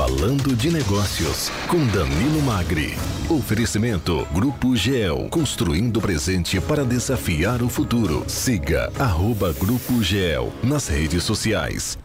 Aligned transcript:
Falando 0.00 0.56
de 0.56 0.70
Negócios, 0.70 1.50
com 1.68 1.86
Danilo 1.88 2.40
Magri. 2.40 2.94
Oferecimento 3.28 4.26
Grupo 4.32 4.74
GEL, 4.74 5.28
construindo 5.28 5.98
o 5.98 6.00
presente 6.00 6.58
para 6.58 6.86
desafiar 6.86 7.62
o 7.62 7.68
futuro. 7.68 8.24
Siga 8.26 8.90
arroba 8.98 9.52
Grupo 9.52 10.02
GEL 10.02 10.54
nas 10.64 10.88
redes 10.88 11.22
sociais. 11.22 11.98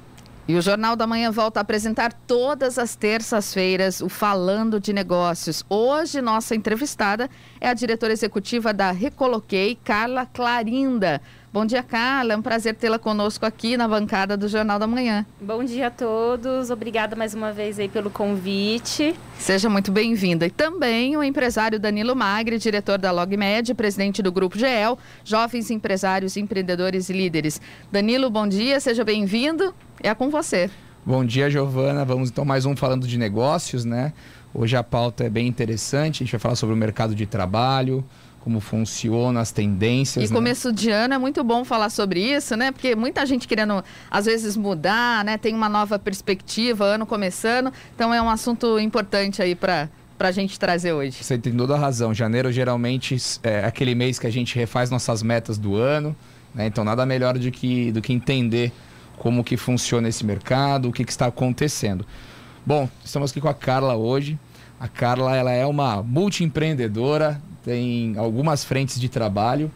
E 0.46 0.58
o 0.58 0.62
Jornal 0.62 0.98
da 0.98 1.08
Manhã 1.08 1.32
volta 1.32 1.60
a 1.60 1.62
apresentar 1.62 2.12
todas 2.28 2.78
as 2.78 2.98
terças-feiras 2.98 4.02
o 4.02 4.10
Falando 4.10 4.78
de 4.78 4.92
Negócios. 4.92 5.64
Hoje, 5.70 6.22
nossa 6.22 6.54
entrevistada 6.54 7.30
é 7.62 7.70
a 7.70 7.74
diretora 7.74 8.12
executiva 8.12 8.74
da 8.74 8.92
Recoloquei, 8.92 9.80
Carla 9.86 10.26
Clarinda. 10.26 11.22
Bom 11.56 11.66
dia, 11.66 11.82
Carla. 11.82 12.34
É 12.34 12.36
um 12.36 12.42
prazer 12.42 12.76
tê-la 12.76 13.00
conosco 13.00 13.46
aqui 13.46 13.78
na 13.78 13.88
bancada 13.88 14.36
do 14.36 14.46
Jornal 14.46 14.78
da 14.78 14.86
Manhã. 14.86 15.26
Bom 15.40 15.64
dia 15.64 15.88
a 15.88 15.90
todos. 15.90 16.70
Obrigada 16.70 17.16
mais 17.16 17.34
uma 17.34 17.54
vez 17.54 17.80
aí 17.80 17.88
pelo 17.88 18.10
convite. 18.10 19.16
Seja 19.40 19.70
muito 19.70 19.90
bem-vinda. 19.90 20.46
E 20.46 20.50
também 20.50 21.16
o 21.16 21.24
empresário 21.24 21.80
Danilo 21.80 22.14
Magri, 22.14 22.58
diretor 22.58 22.98
da 22.98 23.10
LogMed, 23.10 23.74
presidente 23.74 24.22
do 24.22 24.34
Grupo 24.34 24.60
GEL, 24.60 25.00
Jovens 25.24 25.72
Empresários, 25.72 26.36
Empreendedores 26.36 27.08
e 27.10 27.14
Líderes. 27.14 27.62
Danilo, 27.90 28.30
bom 28.30 28.46
dia, 28.46 28.78
seja 28.82 29.06
bem-vindo. 29.06 29.74
É 30.04 30.14
com 30.14 30.30
você. 30.30 30.70
Bom 31.06 31.24
dia, 31.24 31.50
Giovana. 31.50 32.04
Vamos 32.04 32.32
então 32.32 32.44
mais 32.44 32.66
um 32.66 32.76
falando 32.76 33.08
de 33.08 33.18
negócios, 33.18 33.86
né? 33.86 34.12
Hoje 34.54 34.76
a 34.76 34.84
pauta 34.84 35.24
é 35.24 35.30
bem 35.30 35.48
interessante. 35.48 36.22
A 36.22 36.26
gente 36.26 36.32
vai 36.34 36.40
falar 36.40 36.56
sobre 36.56 36.76
o 36.76 36.78
mercado 36.78 37.16
de 37.16 37.26
trabalho, 37.26 38.04
como 38.46 38.60
funciona, 38.60 39.42
as 39.42 39.52
tendências. 39.52 40.24
E 40.24 40.32
né? 40.32 40.36
começo 40.36 40.72
de 40.72 40.92
ano 40.92 41.16
é 41.16 41.18
muito 41.18 41.44
bom 41.44 41.66
falar 41.66 41.90
sobre 41.90 42.22
isso, 42.22 42.56
né? 42.56 42.72
Porque 42.72 42.96
muita 42.96 43.26
gente 43.26 43.48
querendo, 43.48 43.84
às 44.10 44.26
vezes, 44.26 44.56
mudar, 44.56 45.26
né? 45.26 45.36
Tem 45.36 45.56
uma 45.56 45.68
nova 45.68 45.98
perspectiva, 45.98 46.86
ano 46.86 47.08
começando. 47.08 47.74
Então 47.96 48.14
é 48.14 48.22
um 48.22 48.30
assunto 48.30 48.80
importante 48.80 49.42
aí 49.42 49.56
para 49.56 49.90
para 50.18 50.30
a 50.30 50.32
gente 50.32 50.58
trazer 50.58 50.94
hoje. 50.94 51.22
Você 51.22 51.38
tem 51.38 51.52
toda 51.52 51.74
a 51.74 51.78
razão. 51.78 52.14
Janeiro 52.14 52.50
geralmente 52.50 53.18
é 53.44 53.66
aquele 53.66 53.94
mês 53.94 54.18
que 54.18 54.26
a 54.26 54.32
gente 54.32 54.56
refaz 54.56 54.90
nossas 54.90 55.22
metas 55.22 55.58
do 55.58 55.76
ano, 55.76 56.16
né? 56.54 56.68
Então 56.68 56.86
nada 56.86 57.04
melhor 57.06 57.38
do 57.38 57.52
que, 57.52 57.92
do 57.92 58.02
que 58.02 58.14
entender 58.14 58.72
como 59.18 59.44
que 59.44 59.58
funciona 59.58 60.08
esse 60.08 60.24
mercado, 60.24 60.88
o 60.88 60.94
que, 60.94 61.04
que 61.04 61.12
está 61.12 61.26
acontecendo. 61.26 62.06
Bom, 62.64 62.88
estamos 63.04 63.32
aqui 63.32 63.42
com 63.42 63.50
a 63.50 63.54
Carla 63.56 63.96
hoje. 63.96 64.40
A 64.80 64.88
Carla 64.88 65.36
ela 65.36 65.52
é 65.52 65.66
uma 65.66 66.04
multiempreendedora, 66.04 67.42
tem 67.66 68.16
algumas 68.18 68.64
frentes 68.64 69.00
de 69.00 69.10
trabalho. 69.10 69.72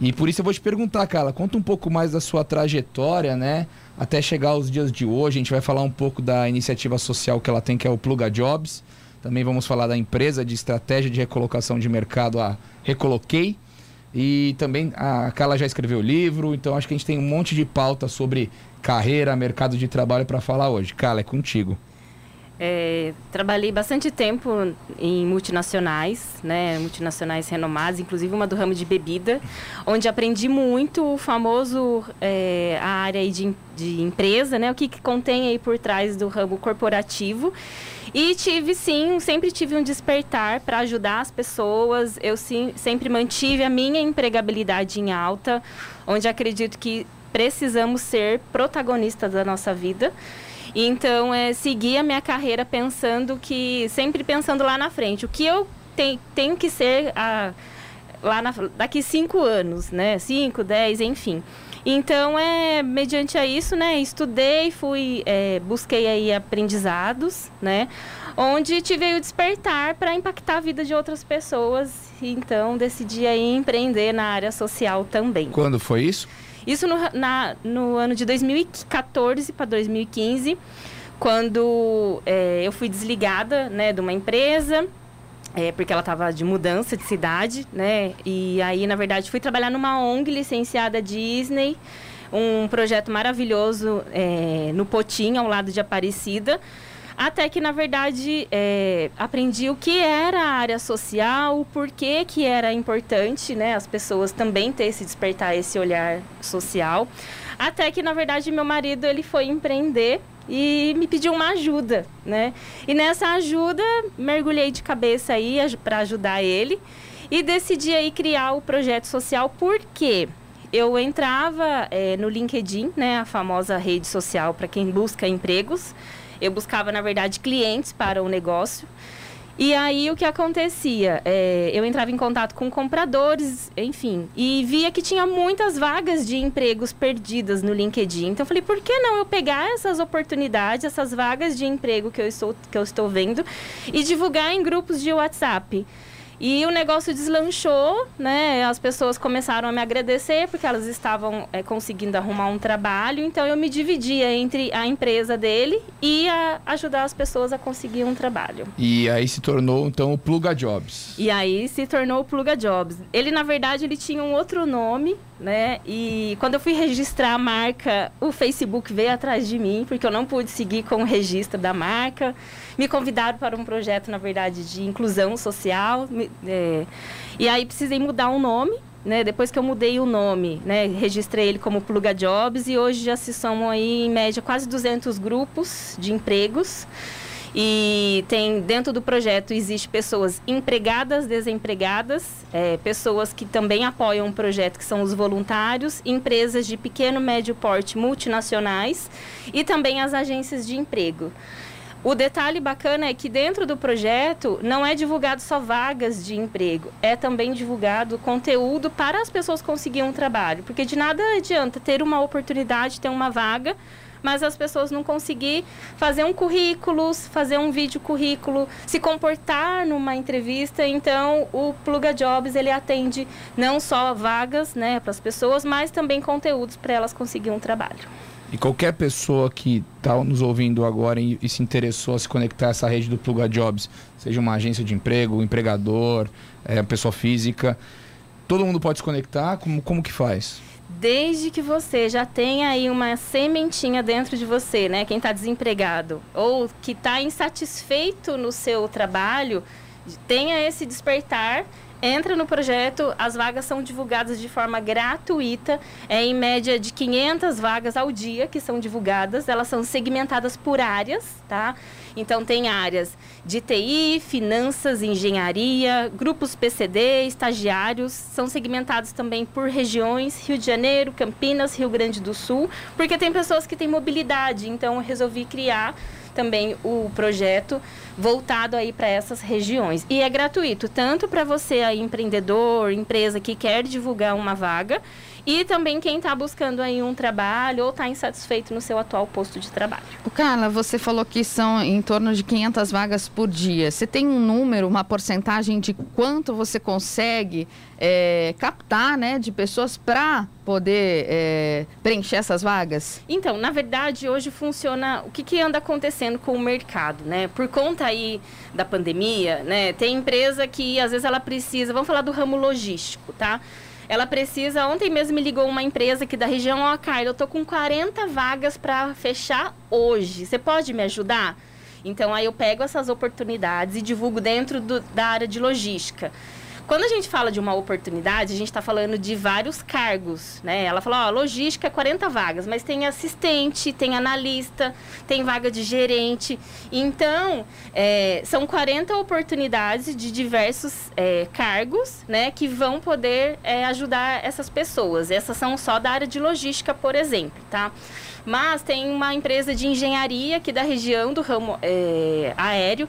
E 0.00 0.12
por 0.12 0.28
isso 0.28 0.40
eu 0.40 0.44
vou 0.44 0.52
te 0.52 0.60
perguntar, 0.60 1.06
Carla, 1.06 1.32
conta 1.32 1.56
um 1.56 1.62
pouco 1.62 1.90
mais 1.90 2.12
da 2.12 2.20
sua 2.20 2.44
trajetória, 2.44 3.36
né? 3.36 3.66
Até 3.98 4.22
chegar 4.22 4.50
aos 4.50 4.70
dias 4.70 4.92
de 4.92 5.04
hoje, 5.04 5.38
a 5.38 5.40
gente 5.40 5.50
vai 5.50 5.60
falar 5.60 5.82
um 5.82 5.90
pouco 5.90 6.22
da 6.22 6.48
iniciativa 6.48 6.98
social 6.98 7.40
que 7.40 7.48
ela 7.48 7.60
tem, 7.60 7.76
que 7.76 7.86
é 7.86 7.90
o 7.90 7.98
Pluga 7.98 8.30
Jobs. 8.30 8.82
Também 9.22 9.44
vamos 9.44 9.66
falar 9.66 9.86
da 9.86 9.96
empresa 9.96 10.44
de 10.44 10.54
estratégia 10.54 11.10
de 11.10 11.20
recolocação 11.20 11.78
de 11.78 11.88
mercado, 11.88 12.40
a 12.40 12.56
Recoloquei. 12.82 13.56
E 14.14 14.54
também 14.58 14.92
a 14.94 15.30
Carla 15.30 15.56
já 15.56 15.64
escreveu 15.64 16.00
livro, 16.00 16.54
então 16.54 16.76
acho 16.76 16.86
que 16.86 16.92
a 16.92 16.96
gente 16.96 17.06
tem 17.06 17.18
um 17.18 17.22
monte 17.22 17.54
de 17.54 17.64
pauta 17.64 18.08
sobre 18.08 18.50
carreira, 18.82 19.34
mercado 19.36 19.76
de 19.78 19.88
trabalho 19.88 20.26
para 20.26 20.40
falar 20.40 20.68
hoje. 20.68 20.92
Carla, 20.92 21.20
é 21.20 21.24
contigo. 21.24 21.78
É, 22.60 23.12
trabalhei 23.32 23.72
bastante 23.72 24.10
tempo 24.10 24.72
em 24.98 25.26
multinacionais, 25.26 26.34
né, 26.44 26.78
multinacionais 26.78 27.48
renomadas, 27.48 27.98
inclusive 27.98 28.32
uma 28.32 28.46
do 28.46 28.54
ramo 28.54 28.72
de 28.72 28.84
bebida, 28.84 29.40
onde 29.84 30.06
aprendi 30.06 30.48
muito 30.48 31.14
o 31.14 31.18
famoso 31.18 32.04
é, 32.20 32.78
a 32.80 32.88
área 32.88 33.28
de, 33.28 33.52
de 33.74 34.00
empresa, 34.00 34.58
né, 34.58 34.70
o 34.70 34.74
que, 34.74 34.86
que 34.86 35.00
contém 35.00 35.48
aí 35.48 35.58
por 35.58 35.78
trás 35.78 36.16
do 36.16 36.28
ramo 36.28 36.56
corporativo. 36.56 37.52
E 38.14 38.34
tive 38.34 38.74
sim, 38.74 39.18
sempre 39.20 39.50
tive 39.50 39.74
um 39.74 39.82
despertar 39.82 40.60
para 40.60 40.80
ajudar 40.80 41.20
as 41.20 41.30
pessoas. 41.30 42.18
Eu 42.22 42.36
sim, 42.36 42.72
sempre 42.76 43.08
mantive 43.08 43.64
a 43.64 43.70
minha 43.70 44.00
empregabilidade 44.00 45.00
em 45.00 45.10
alta, 45.10 45.62
onde 46.06 46.28
acredito 46.28 46.78
que 46.78 47.06
precisamos 47.32 48.02
ser 48.02 48.40
protagonistas 48.52 49.32
da 49.32 49.44
nossa 49.44 49.72
vida. 49.72 50.12
Então, 50.74 51.34
é 51.34 51.52
seguir 51.52 51.98
a 51.98 52.02
minha 52.02 52.20
carreira 52.20 52.64
pensando 52.64 53.38
que, 53.40 53.88
sempre 53.88 54.24
pensando 54.24 54.64
lá 54.64 54.78
na 54.78 54.90
frente, 54.90 55.24
o 55.26 55.28
que 55.28 55.44
eu 55.44 55.66
te, 55.96 56.18
tenho 56.34 56.56
que 56.56 56.70
ser 56.70 57.12
a, 57.14 57.52
lá 58.22 58.40
na, 58.40 58.54
daqui 58.76 59.02
cinco 59.02 59.40
anos, 59.40 59.90
né? 59.90 60.18
Cinco, 60.18 60.64
dez, 60.64 61.00
enfim. 61.00 61.42
Então, 61.84 62.38
é, 62.38 62.80
mediante 62.82 63.36
a 63.36 63.44
isso, 63.44 63.74
né, 63.74 63.98
estudei, 63.98 64.70
fui, 64.70 65.22
é, 65.26 65.60
busquei 65.60 66.06
aí 66.06 66.32
aprendizados, 66.32 67.50
né, 67.60 67.88
onde 68.36 68.80
tive 68.80 69.16
o 69.16 69.20
despertar 69.20 69.96
para 69.96 70.14
impactar 70.14 70.58
a 70.58 70.60
vida 70.60 70.84
de 70.84 70.94
outras 70.94 71.24
pessoas. 71.24 71.90
Então, 72.22 72.76
decidi 72.76 73.26
aí 73.26 73.56
empreender 73.56 74.12
na 74.12 74.26
área 74.26 74.52
social 74.52 75.04
também. 75.04 75.50
Quando 75.50 75.80
foi 75.80 76.04
isso? 76.04 76.28
Isso 76.66 76.86
no, 76.86 76.96
na, 77.12 77.56
no 77.64 77.96
ano 77.96 78.14
de 78.14 78.24
2014 78.24 79.52
para 79.52 79.66
2015, 79.66 80.56
quando 81.18 82.22
é, 82.26 82.62
eu 82.64 82.72
fui 82.72 82.88
desligada 82.88 83.68
né, 83.68 83.92
de 83.92 84.00
uma 84.00 84.12
empresa, 84.12 84.86
é, 85.54 85.70
porque 85.72 85.92
ela 85.92 86.00
estava 86.00 86.32
de 86.32 86.44
mudança 86.44 86.96
de 86.96 87.02
cidade, 87.04 87.66
né? 87.72 88.14
E 88.24 88.60
aí, 88.62 88.86
na 88.86 88.96
verdade, 88.96 89.30
fui 89.30 89.38
trabalhar 89.38 89.70
numa 89.70 90.00
ONG 90.00 90.30
licenciada 90.30 91.02
Disney, 91.02 91.76
um 92.32 92.66
projeto 92.68 93.10
maravilhoso 93.10 94.02
é, 94.12 94.70
no 94.74 94.86
Potim, 94.86 95.36
ao 95.36 95.46
lado 95.46 95.70
de 95.70 95.78
Aparecida. 95.78 96.58
Até 97.16 97.48
que, 97.48 97.60
na 97.60 97.72
verdade, 97.72 98.48
é, 98.50 99.10
aprendi 99.18 99.68
o 99.70 99.76
que 99.76 99.98
era 99.98 100.40
a 100.40 100.50
área 100.50 100.78
social, 100.78 101.60
o 101.60 101.64
porquê 101.64 102.24
que 102.24 102.44
era 102.44 102.72
importante, 102.72 103.54
né? 103.54 103.74
As 103.74 103.86
pessoas 103.86 104.32
também 104.32 104.72
ter 104.72 104.84
esse 104.84 105.04
despertar, 105.04 105.56
esse 105.56 105.78
olhar 105.78 106.20
social. 106.40 107.06
Até 107.58 107.90
que, 107.90 108.02
na 108.02 108.12
verdade, 108.12 108.50
meu 108.50 108.64
marido, 108.64 109.04
ele 109.04 109.22
foi 109.22 109.44
empreender 109.44 110.20
e 110.48 110.94
me 110.96 111.06
pediu 111.06 111.32
uma 111.32 111.50
ajuda, 111.50 112.06
né? 112.24 112.52
E 112.86 112.94
nessa 112.94 113.28
ajuda, 113.34 113.82
mergulhei 114.18 114.70
de 114.70 114.82
cabeça 114.82 115.34
aí 115.34 115.58
para 115.82 115.98
ajudar 115.98 116.42
ele 116.42 116.80
e 117.30 117.42
decidi 117.42 117.94
aí 117.94 118.10
criar 118.10 118.52
o 118.52 118.60
projeto 118.60 119.04
social, 119.04 119.48
porque 119.58 120.28
eu 120.72 120.98
entrava 120.98 121.86
é, 121.90 122.16
no 122.16 122.28
LinkedIn, 122.28 122.92
né? 122.96 123.18
A 123.18 123.24
famosa 123.24 123.76
rede 123.76 124.06
social 124.06 124.54
para 124.54 124.66
quem 124.66 124.90
busca 124.90 125.28
empregos. 125.28 125.94
Eu 126.42 126.50
buscava, 126.50 126.90
na 126.90 127.00
verdade, 127.00 127.38
clientes 127.38 127.92
para 127.92 128.22
o 128.22 128.28
negócio. 128.28 128.88
E 129.58 129.74
aí 129.74 130.10
o 130.10 130.16
que 130.16 130.24
acontecia? 130.24 131.20
É, 131.24 131.70
eu 131.74 131.84
entrava 131.84 132.10
em 132.10 132.16
contato 132.16 132.54
com 132.54 132.70
compradores, 132.70 133.70
enfim, 133.76 134.28
e 134.34 134.64
via 134.64 134.90
que 134.90 135.02
tinha 135.02 135.26
muitas 135.26 135.78
vagas 135.78 136.26
de 136.26 136.36
empregos 136.36 136.92
perdidas 136.92 137.62
no 137.62 137.72
LinkedIn. 137.72 138.28
Então 138.28 138.44
eu 138.44 138.46
falei, 138.46 138.62
por 138.62 138.80
que 138.80 138.98
não 138.98 139.18
eu 139.18 139.26
pegar 139.26 139.70
essas 139.72 140.00
oportunidades, 140.00 140.84
essas 140.84 141.12
vagas 141.12 141.56
de 141.56 141.66
emprego 141.66 142.10
que 142.10 142.20
eu 142.20 142.26
estou, 142.26 142.56
que 142.70 142.78
eu 142.78 142.82
estou 142.82 143.08
vendo 143.08 143.44
e 143.92 144.02
divulgar 144.02 144.54
em 144.54 144.62
grupos 144.62 145.02
de 145.02 145.12
WhatsApp? 145.12 145.86
E 146.42 146.66
o 146.66 146.72
negócio 146.72 147.14
deslanchou, 147.14 148.04
né? 148.18 148.64
As 148.64 148.76
pessoas 148.76 149.16
começaram 149.16 149.68
a 149.68 149.72
me 149.72 149.80
agradecer 149.80 150.48
porque 150.48 150.66
elas 150.66 150.88
estavam 150.88 151.48
é, 151.52 151.62
conseguindo 151.62 152.18
arrumar 152.18 152.48
um 152.48 152.58
trabalho. 152.58 153.24
Então 153.24 153.46
eu 153.46 153.56
me 153.56 153.68
dividia 153.68 154.34
entre 154.34 154.68
a 154.72 154.84
empresa 154.84 155.38
dele 155.38 155.80
e 156.02 156.26
ajudar 156.66 157.04
as 157.04 157.14
pessoas 157.14 157.52
a 157.52 157.58
conseguir 157.58 158.02
um 158.02 158.12
trabalho. 158.12 158.66
E 158.76 159.08
aí 159.08 159.28
se 159.28 159.40
tornou 159.40 159.86
então 159.86 160.12
o 160.12 160.18
Pluga 160.18 160.52
Jobs. 160.52 161.14
E 161.16 161.30
aí 161.30 161.68
se 161.68 161.86
tornou 161.86 162.22
o 162.22 162.24
Pluga 162.24 162.56
Jobs. 162.56 162.96
Ele 163.12 163.30
na 163.30 163.44
verdade 163.44 163.84
ele 163.84 163.96
tinha 163.96 164.24
um 164.24 164.32
outro 164.32 164.66
nome, 164.66 165.14
né? 165.38 165.78
E 165.86 166.36
quando 166.40 166.54
eu 166.54 166.60
fui 166.60 166.72
registrar 166.72 167.34
a 167.34 167.38
marca, 167.38 168.10
o 168.20 168.32
Facebook 168.32 168.92
veio 168.92 169.12
atrás 169.12 169.46
de 169.46 169.60
mim 169.60 169.84
porque 169.86 170.04
eu 170.04 170.10
não 170.10 170.24
pude 170.24 170.50
seguir 170.50 170.82
com 170.82 171.02
o 171.02 171.04
registro 171.04 171.56
da 171.56 171.72
marca 171.72 172.34
me 172.76 172.88
convidaram 172.88 173.38
para 173.38 173.56
um 173.56 173.64
projeto, 173.64 174.10
na 174.10 174.18
verdade, 174.18 174.64
de 174.64 174.82
inclusão 174.82 175.36
social. 175.36 176.08
É, 176.46 176.86
e 177.38 177.48
aí 177.48 177.64
precisei 177.66 177.98
mudar 177.98 178.30
o 178.30 178.38
nome. 178.38 178.72
Né, 179.04 179.24
depois 179.24 179.50
que 179.50 179.58
eu 179.58 179.64
mudei 179.64 179.98
o 179.98 180.06
nome, 180.06 180.62
né, 180.64 180.86
registrei 180.86 181.48
ele 181.48 181.58
como 181.58 181.80
Pluga 181.80 182.14
Jobs 182.14 182.68
e 182.68 182.78
hoje 182.78 183.02
já 183.02 183.16
se 183.16 183.34
somam 183.34 183.68
aí, 183.68 184.04
em 184.04 184.08
média, 184.08 184.40
quase 184.40 184.68
200 184.68 185.18
grupos 185.18 185.96
de 185.98 186.12
empregos. 186.12 186.86
E 187.54 188.24
tem 188.28 188.60
dentro 188.60 188.92
do 188.92 189.02
projeto 189.02 189.52
existe 189.52 189.86
pessoas 189.88 190.40
empregadas, 190.46 191.26
desempregadas, 191.26 192.24
é, 192.52 192.78
pessoas 192.78 193.32
que 193.32 193.44
também 193.44 193.84
apoiam 193.84 194.28
o 194.28 194.32
projeto, 194.32 194.78
que 194.78 194.84
são 194.84 195.02
os 195.02 195.12
voluntários, 195.12 196.00
empresas 196.04 196.66
de 196.66 196.78
pequeno 196.78 197.20
médio 197.20 197.54
porte 197.54 197.98
multinacionais 197.98 199.10
e 199.52 199.62
também 199.64 200.00
as 200.00 200.14
agências 200.14 200.66
de 200.66 200.76
emprego. 200.76 201.30
O 202.04 202.16
detalhe 202.16 202.58
bacana 202.58 203.06
é 203.06 203.14
que 203.14 203.28
dentro 203.28 203.64
do 203.64 203.76
projeto 203.76 204.58
não 204.60 204.84
é 204.84 204.92
divulgado 204.92 205.40
só 205.40 205.60
vagas 205.60 206.26
de 206.26 206.34
emprego, 206.34 206.92
é 207.00 207.14
também 207.14 207.52
divulgado 207.52 208.18
conteúdo 208.18 208.90
para 208.90 209.22
as 209.22 209.30
pessoas 209.30 209.62
conseguirem 209.62 210.08
um 210.08 210.12
trabalho, 210.12 210.64
porque 210.64 210.84
de 210.84 210.96
nada 210.96 211.22
adianta 211.36 211.78
ter 211.78 212.02
uma 212.02 212.20
oportunidade, 212.20 213.00
ter 213.00 213.08
uma 213.08 213.30
vaga, 213.30 213.76
mas 214.20 214.42
as 214.42 214.56
pessoas 214.56 214.90
não 214.90 215.04
conseguir 215.04 215.64
fazer 215.96 216.24
um 216.24 216.32
currículo, 216.32 217.14
fazer 217.14 217.58
um 217.58 217.70
vídeo 217.70 218.00
currículo, 218.00 218.68
se 218.84 218.98
comportar 218.98 219.86
numa 219.86 220.16
entrevista. 220.16 220.84
Então, 220.84 221.46
o 221.52 221.72
Pluga 221.84 222.12
Jobs 222.12 222.56
ele 222.56 222.70
atende 222.70 223.28
não 223.56 223.78
só 223.78 224.12
vagas, 224.12 224.74
né, 224.74 224.98
para 224.98 225.12
as 225.12 225.20
pessoas, 225.20 225.64
mas 225.64 225.92
também 225.92 226.20
conteúdos 226.20 226.76
para 226.76 226.94
elas 226.94 227.12
conseguirem 227.12 227.56
um 227.56 227.60
trabalho. 227.60 228.08
E 228.52 228.58
qualquer 228.58 228.92
pessoa 228.92 229.50
que 229.50 229.82
está 229.96 230.22
nos 230.22 230.42
ouvindo 230.42 230.84
agora 230.84 231.18
e, 231.18 231.38
e, 231.40 231.48
se 231.48 231.62
interessou 231.62 232.14
a 232.14 232.18
se 232.18 232.28
conectar 232.28 232.66
a 232.66 232.70
essa 232.70 232.86
rede 232.86 233.08
do 233.08 233.16
Pluga 233.16 233.48
Jobs, 233.48 233.88
seja 234.18 234.38
uma 234.38 234.52
agência 234.52 234.84
de 234.84 234.92
emprego, 234.92 235.36
um 235.36 235.42
empregador, 235.42 236.28
é, 236.62 236.82
pessoa 236.82 237.10
física, 237.10 237.78
todo 238.46 238.66
mundo 238.66 238.78
pode 238.78 238.98
se 238.98 239.02
conectar? 239.02 239.56
Como, 239.56 239.80
como 239.80 240.02
que 240.02 240.12
faz? 240.12 240.60
Desde 241.00 241.50
que 241.50 241.62
você 241.62 242.10
já 242.10 242.26
tenha 242.26 242.68
aí 242.68 242.90
uma 242.90 243.16
sementinha 243.16 244.02
dentro 244.02 244.36
de 244.36 244.44
você, 244.44 244.86
né? 244.86 245.06
Quem 245.06 245.16
está 245.16 245.32
desempregado 245.32 246.20
ou 246.34 246.68
que 246.82 246.92
está 246.92 247.22
insatisfeito 247.22 248.36
no 248.36 248.52
seu 248.52 248.86
trabalho, 248.86 249.62
tenha 250.28 250.60
esse 250.60 250.84
despertar 250.84 251.64
entra 252.02 252.34
no 252.34 252.44
projeto, 252.44 253.14
as 253.16 253.34
vagas 253.34 253.64
são 253.64 253.80
divulgadas 253.80 254.40
de 254.40 254.48
forma 254.48 254.80
gratuita, 254.80 255.80
é 256.08 256.22
em 256.24 256.34
média 256.34 256.78
de 256.78 256.92
500 256.92 257.60
vagas 257.60 257.96
ao 257.96 258.10
dia 258.10 258.48
que 258.48 258.60
são 258.60 258.80
divulgadas, 258.80 259.48
elas 259.48 259.68
são 259.68 259.84
segmentadas 259.84 260.56
por 260.56 260.80
áreas, 260.80 261.24
tá? 261.48 261.76
Então 262.16 262.44
tem 262.44 262.68
áreas 262.68 263.16
de 263.46 263.60
TI, 263.60 264.20
finanças, 264.20 265.02
engenharia, 265.02 266.10
grupos 266.14 266.56
PCD, 266.56 267.24
estagiários, 267.26 268.12
são 268.12 268.48
segmentados 268.48 269.12
também 269.12 269.46
por 269.46 269.68
regiões, 269.68 270.46
Rio 270.46 270.58
de 270.58 270.66
Janeiro, 270.66 271.12
Campinas, 271.12 271.78
Rio 271.78 271.88
Grande 271.88 272.20
do 272.20 272.34
Sul, 272.34 272.68
porque 272.96 273.16
tem 273.16 273.32
pessoas 273.32 273.66
que 273.66 273.76
têm 273.76 273.88
mobilidade, 273.88 274.68
então 274.68 274.96
eu 274.96 275.00
resolvi 275.00 275.44
criar 275.44 275.94
também 276.34 276.76
o 276.84 277.10
projeto 277.14 277.80
voltado 278.16 278.76
aí 278.76 278.92
para 278.92 279.06
essas 279.06 279.40
regiões. 279.40 280.06
E 280.08 280.20
é 280.20 280.28
gratuito, 280.28 280.88
tanto 280.88 281.28
para 281.28 281.44
você 281.44 281.80
aí, 281.80 282.00
empreendedor, 282.00 282.92
empresa 282.92 283.40
que 283.40 283.54
quer 283.54 283.82
divulgar 283.82 284.34
uma 284.34 284.54
vaga, 284.54 285.00
e 285.44 285.64
também 285.64 286.00
quem 286.00 286.16
está 286.16 286.34
buscando 286.34 286.80
aí 286.80 287.02
um 287.02 287.14
trabalho 287.14 287.84
ou 287.84 287.90
está 287.90 288.08
insatisfeito 288.08 288.72
no 288.72 288.80
seu 288.80 288.98
atual 288.98 289.26
posto 289.26 289.58
de 289.58 289.70
trabalho. 289.70 290.04
O 290.24 290.30
Carla, 290.30 290.68
você 290.68 290.98
falou 290.98 291.24
que 291.24 291.42
são 291.42 291.82
em 291.82 292.00
torno 292.00 292.34
de 292.34 292.42
500 292.42 292.90
vagas 292.90 293.28
por 293.28 293.48
dia. 293.48 293.90
Você 293.90 294.06
tem 294.06 294.26
um 294.26 294.38
número, 294.38 294.86
uma 294.86 295.02
porcentagem 295.02 295.80
de 295.80 295.94
quanto 295.94 296.54
você 296.54 296.78
consegue 296.78 297.66
é, 297.98 298.54
captar, 298.58 299.18
né, 299.18 299.38
de 299.38 299.50
pessoas 299.50 299.96
para 299.96 300.46
poder 300.64 301.26
é, 301.28 301.86
preencher 302.02 302.36
essas 302.36 302.62
vagas? 302.62 303.20
Então, 303.28 303.56
na 303.58 303.70
verdade, 303.70 304.28
hoje 304.28 304.50
funciona 304.50 305.22
o 305.26 305.30
que, 305.30 305.42
que 305.42 305.60
anda 305.60 305.78
acontecendo 305.78 306.38
com 306.38 306.52
o 306.52 306.58
mercado, 306.58 307.24
né? 307.24 307.48
Por 307.48 307.66
conta 307.68 308.04
aí 308.04 308.40
da 308.74 308.84
pandemia, 308.84 309.62
né? 309.64 309.92
Tem 309.92 310.14
empresa 310.14 310.66
que 310.68 311.00
às 311.00 311.10
vezes 311.10 311.24
ela 311.24 311.40
precisa, 311.40 311.92
vamos 311.92 312.06
falar 312.06 312.22
do 312.22 312.30
ramo 312.30 312.56
logístico, 312.56 313.32
tá? 313.32 313.60
Ela 314.12 314.26
precisa, 314.26 314.86
ontem 314.88 315.08
mesmo 315.08 315.34
me 315.34 315.40
ligou 315.40 315.66
uma 315.66 315.82
empresa 315.82 316.24
aqui 316.24 316.36
da 316.36 316.44
região, 316.44 316.80
ó, 316.80 316.92
oh, 316.92 316.98
Carla, 316.98 317.28
eu 317.28 317.32
tô 317.32 317.46
com 317.46 317.64
40 317.64 318.26
vagas 318.26 318.76
para 318.76 319.14
fechar 319.14 319.74
hoje. 319.90 320.44
Você 320.44 320.58
pode 320.58 320.92
me 320.92 321.02
ajudar? 321.04 321.56
Então 322.04 322.34
aí 322.34 322.44
eu 322.44 322.52
pego 322.52 322.82
essas 322.82 323.08
oportunidades 323.08 323.96
e 323.96 324.02
divulgo 324.02 324.38
dentro 324.38 324.82
do, 324.82 325.00
da 325.00 325.28
área 325.28 325.48
de 325.48 325.58
logística. 325.58 326.30
Quando 326.86 327.04
a 327.04 327.08
gente 327.08 327.28
fala 327.28 327.50
de 327.50 327.60
uma 327.60 327.74
oportunidade, 327.74 328.52
a 328.52 328.56
gente 328.56 328.68
está 328.68 328.82
falando 328.82 329.16
de 329.16 329.34
vários 329.34 329.82
cargos, 329.82 330.60
né? 330.62 330.84
Ela 330.84 331.00
falou, 331.00 331.18
ó, 331.18 331.30
logística 331.30 331.88
40 331.88 332.28
vagas, 332.28 332.66
mas 332.66 332.82
tem 332.82 333.06
assistente, 333.06 333.92
tem 333.92 334.16
analista, 334.16 334.94
tem 335.26 335.44
vaga 335.44 335.70
de 335.70 335.82
gerente. 335.82 336.58
Então, 336.90 337.64
é, 337.94 338.42
são 338.44 338.66
40 338.66 339.16
oportunidades 339.16 340.14
de 340.14 340.30
diversos 340.30 341.10
é, 341.16 341.46
cargos, 341.52 342.24
né? 342.26 342.50
Que 342.50 342.66
vão 342.66 343.00
poder 343.00 343.58
é, 343.62 343.84
ajudar 343.86 344.44
essas 344.44 344.68
pessoas. 344.68 345.30
Essas 345.30 345.56
são 345.56 345.76
só 345.76 345.98
da 345.98 346.10
área 346.10 346.26
de 346.26 346.40
logística, 346.40 346.92
por 346.92 347.14
exemplo, 347.14 347.62
tá? 347.70 347.92
Mas 348.44 348.82
tem 348.82 349.08
uma 349.08 349.32
empresa 349.32 349.74
de 349.74 349.86
engenharia 349.86 350.56
aqui 350.56 350.72
da 350.72 350.82
região 350.82 351.32
do 351.32 351.42
ramo 351.42 351.78
é, 351.80 352.52
aéreo 352.56 353.08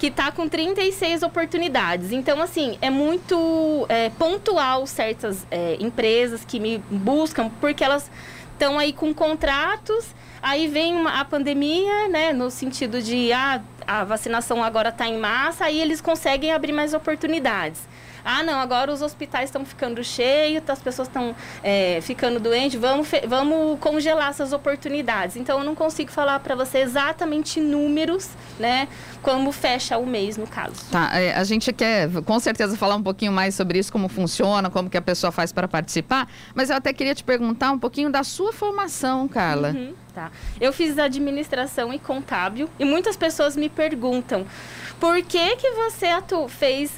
que 0.00 0.06
está 0.06 0.32
com 0.32 0.48
36 0.48 1.22
oportunidades. 1.22 2.10
Então, 2.10 2.40
assim, 2.40 2.78
é 2.80 2.88
muito 2.88 3.84
é, 3.86 4.08
pontual 4.08 4.86
certas 4.86 5.46
é, 5.50 5.76
empresas 5.78 6.42
que 6.42 6.58
me 6.58 6.78
buscam, 6.90 7.50
porque 7.60 7.84
elas 7.84 8.10
estão 8.54 8.78
aí 8.78 8.94
com 8.94 9.12
contratos, 9.12 10.06
aí 10.42 10.68
vem 10.68 10.96
uma, 10.96 11.20
a 11.20 11.24
pandemia, 11.26 12.08
né, 12.08 12.32
no 12.32 12.50
sentido 12.50 13.02
de 13.02 13.30
ah, 13.30 13.60
a 13.86 14.02
vacinação 14.04 14.64
agora 14.64 14.88
está 14.88 15.06
em 15.06 15.18
massa, 15.18 15.66
aí 15.66 15.78
eles 15.78 16.00
conseguem 16.00 16.50
abrir 16.50 16.72
mais 16.72 16.94
oportunidades. 16.94 17.82
Ah, 18.24 18.42
não, 18.42 18.60
agora 18.60 18.92
os 18.92 19.02
hospitais 19.02 19.44
estão 19.44 19.64
ficando 19.64 20.02
cheios, 20.02 20.62
as 20.68 20.80
pessoas 20.80 21.08
estão 21.08 21.34
é, 21.62 22.00
ficando 22.02 22.38
doentes, 22.38 22.80
vamos, 22.80 23.08
vamos 23.26 23.78
congelar 23.80 24.30
essas 24.30 24.52
oportunidades. 24.52 25.36
Então, 25.36 25.58
eu 25.58 25.64
não 25.64 25.74
consigo 25.74 26.10
falar 26.10 26.40
para 26.40 26.54
você 26.54 26.78
exatamente 26.78 27.60
números, 27.60 28.28
né, 28.58 28.88
como 29.22 29.52
fecha 29.52 29.98
o 29.98 30.06
mês, 30.06 30.36
no 30.36 30.46
caso. 30.46 30.74
Tá, 30.90 31.10
é, 31.18 31.34
a 31.34 31.44
gente 31.44 31.72
quer, 31.72 32.10
com 32.24 32.38
certeza, 32.38 32.76
falar 32.76 32.96
um 32.96 33.02
pouquinho 33.02 33.32
mais 33.32 33.54
sobre 33.54 33.78
isso, 33.78 33.92
como 33.92 34.08
funciona, 34.08 34.70
como 34.70 34.88
que 34.88 34.96
a 34.96 35.02
pessoa 35.02 35.30
faz 35.30 35.52
para 35.52 35.68
participar, 35.68 36.28
mas 36.54 36.70
eu 36.70 36.76
até 36.76 36.92
queria 36.92 37.14
te 37.14 37.24
perguntar 37.24 37.72
um 37.72 37.78
pouquinho 37.78 38.10
da 38.10 38.22
sua 38.22 38.52
formação, 38.52 39.26
Carla. 39.28 39.70
Uhum, 39.70 39.94
tá. 40.14 40.30
Eu 40.60 40.72
fiz 40.72 40.98
administração 40.98 41.92
e 41.92 41.98
contábil, 41.98 42.68
e 42.78 42.84
muitas 42.84 43.16
pessoas 43.16 43.56
me 43.56 43.68
perguntam, 43.68 44.46
por 44.98 45.22
que 45.22 45.56
que 45.56 45.70
você 45.70 46.06
atu 46.06 46.46
fez 46.48 46.92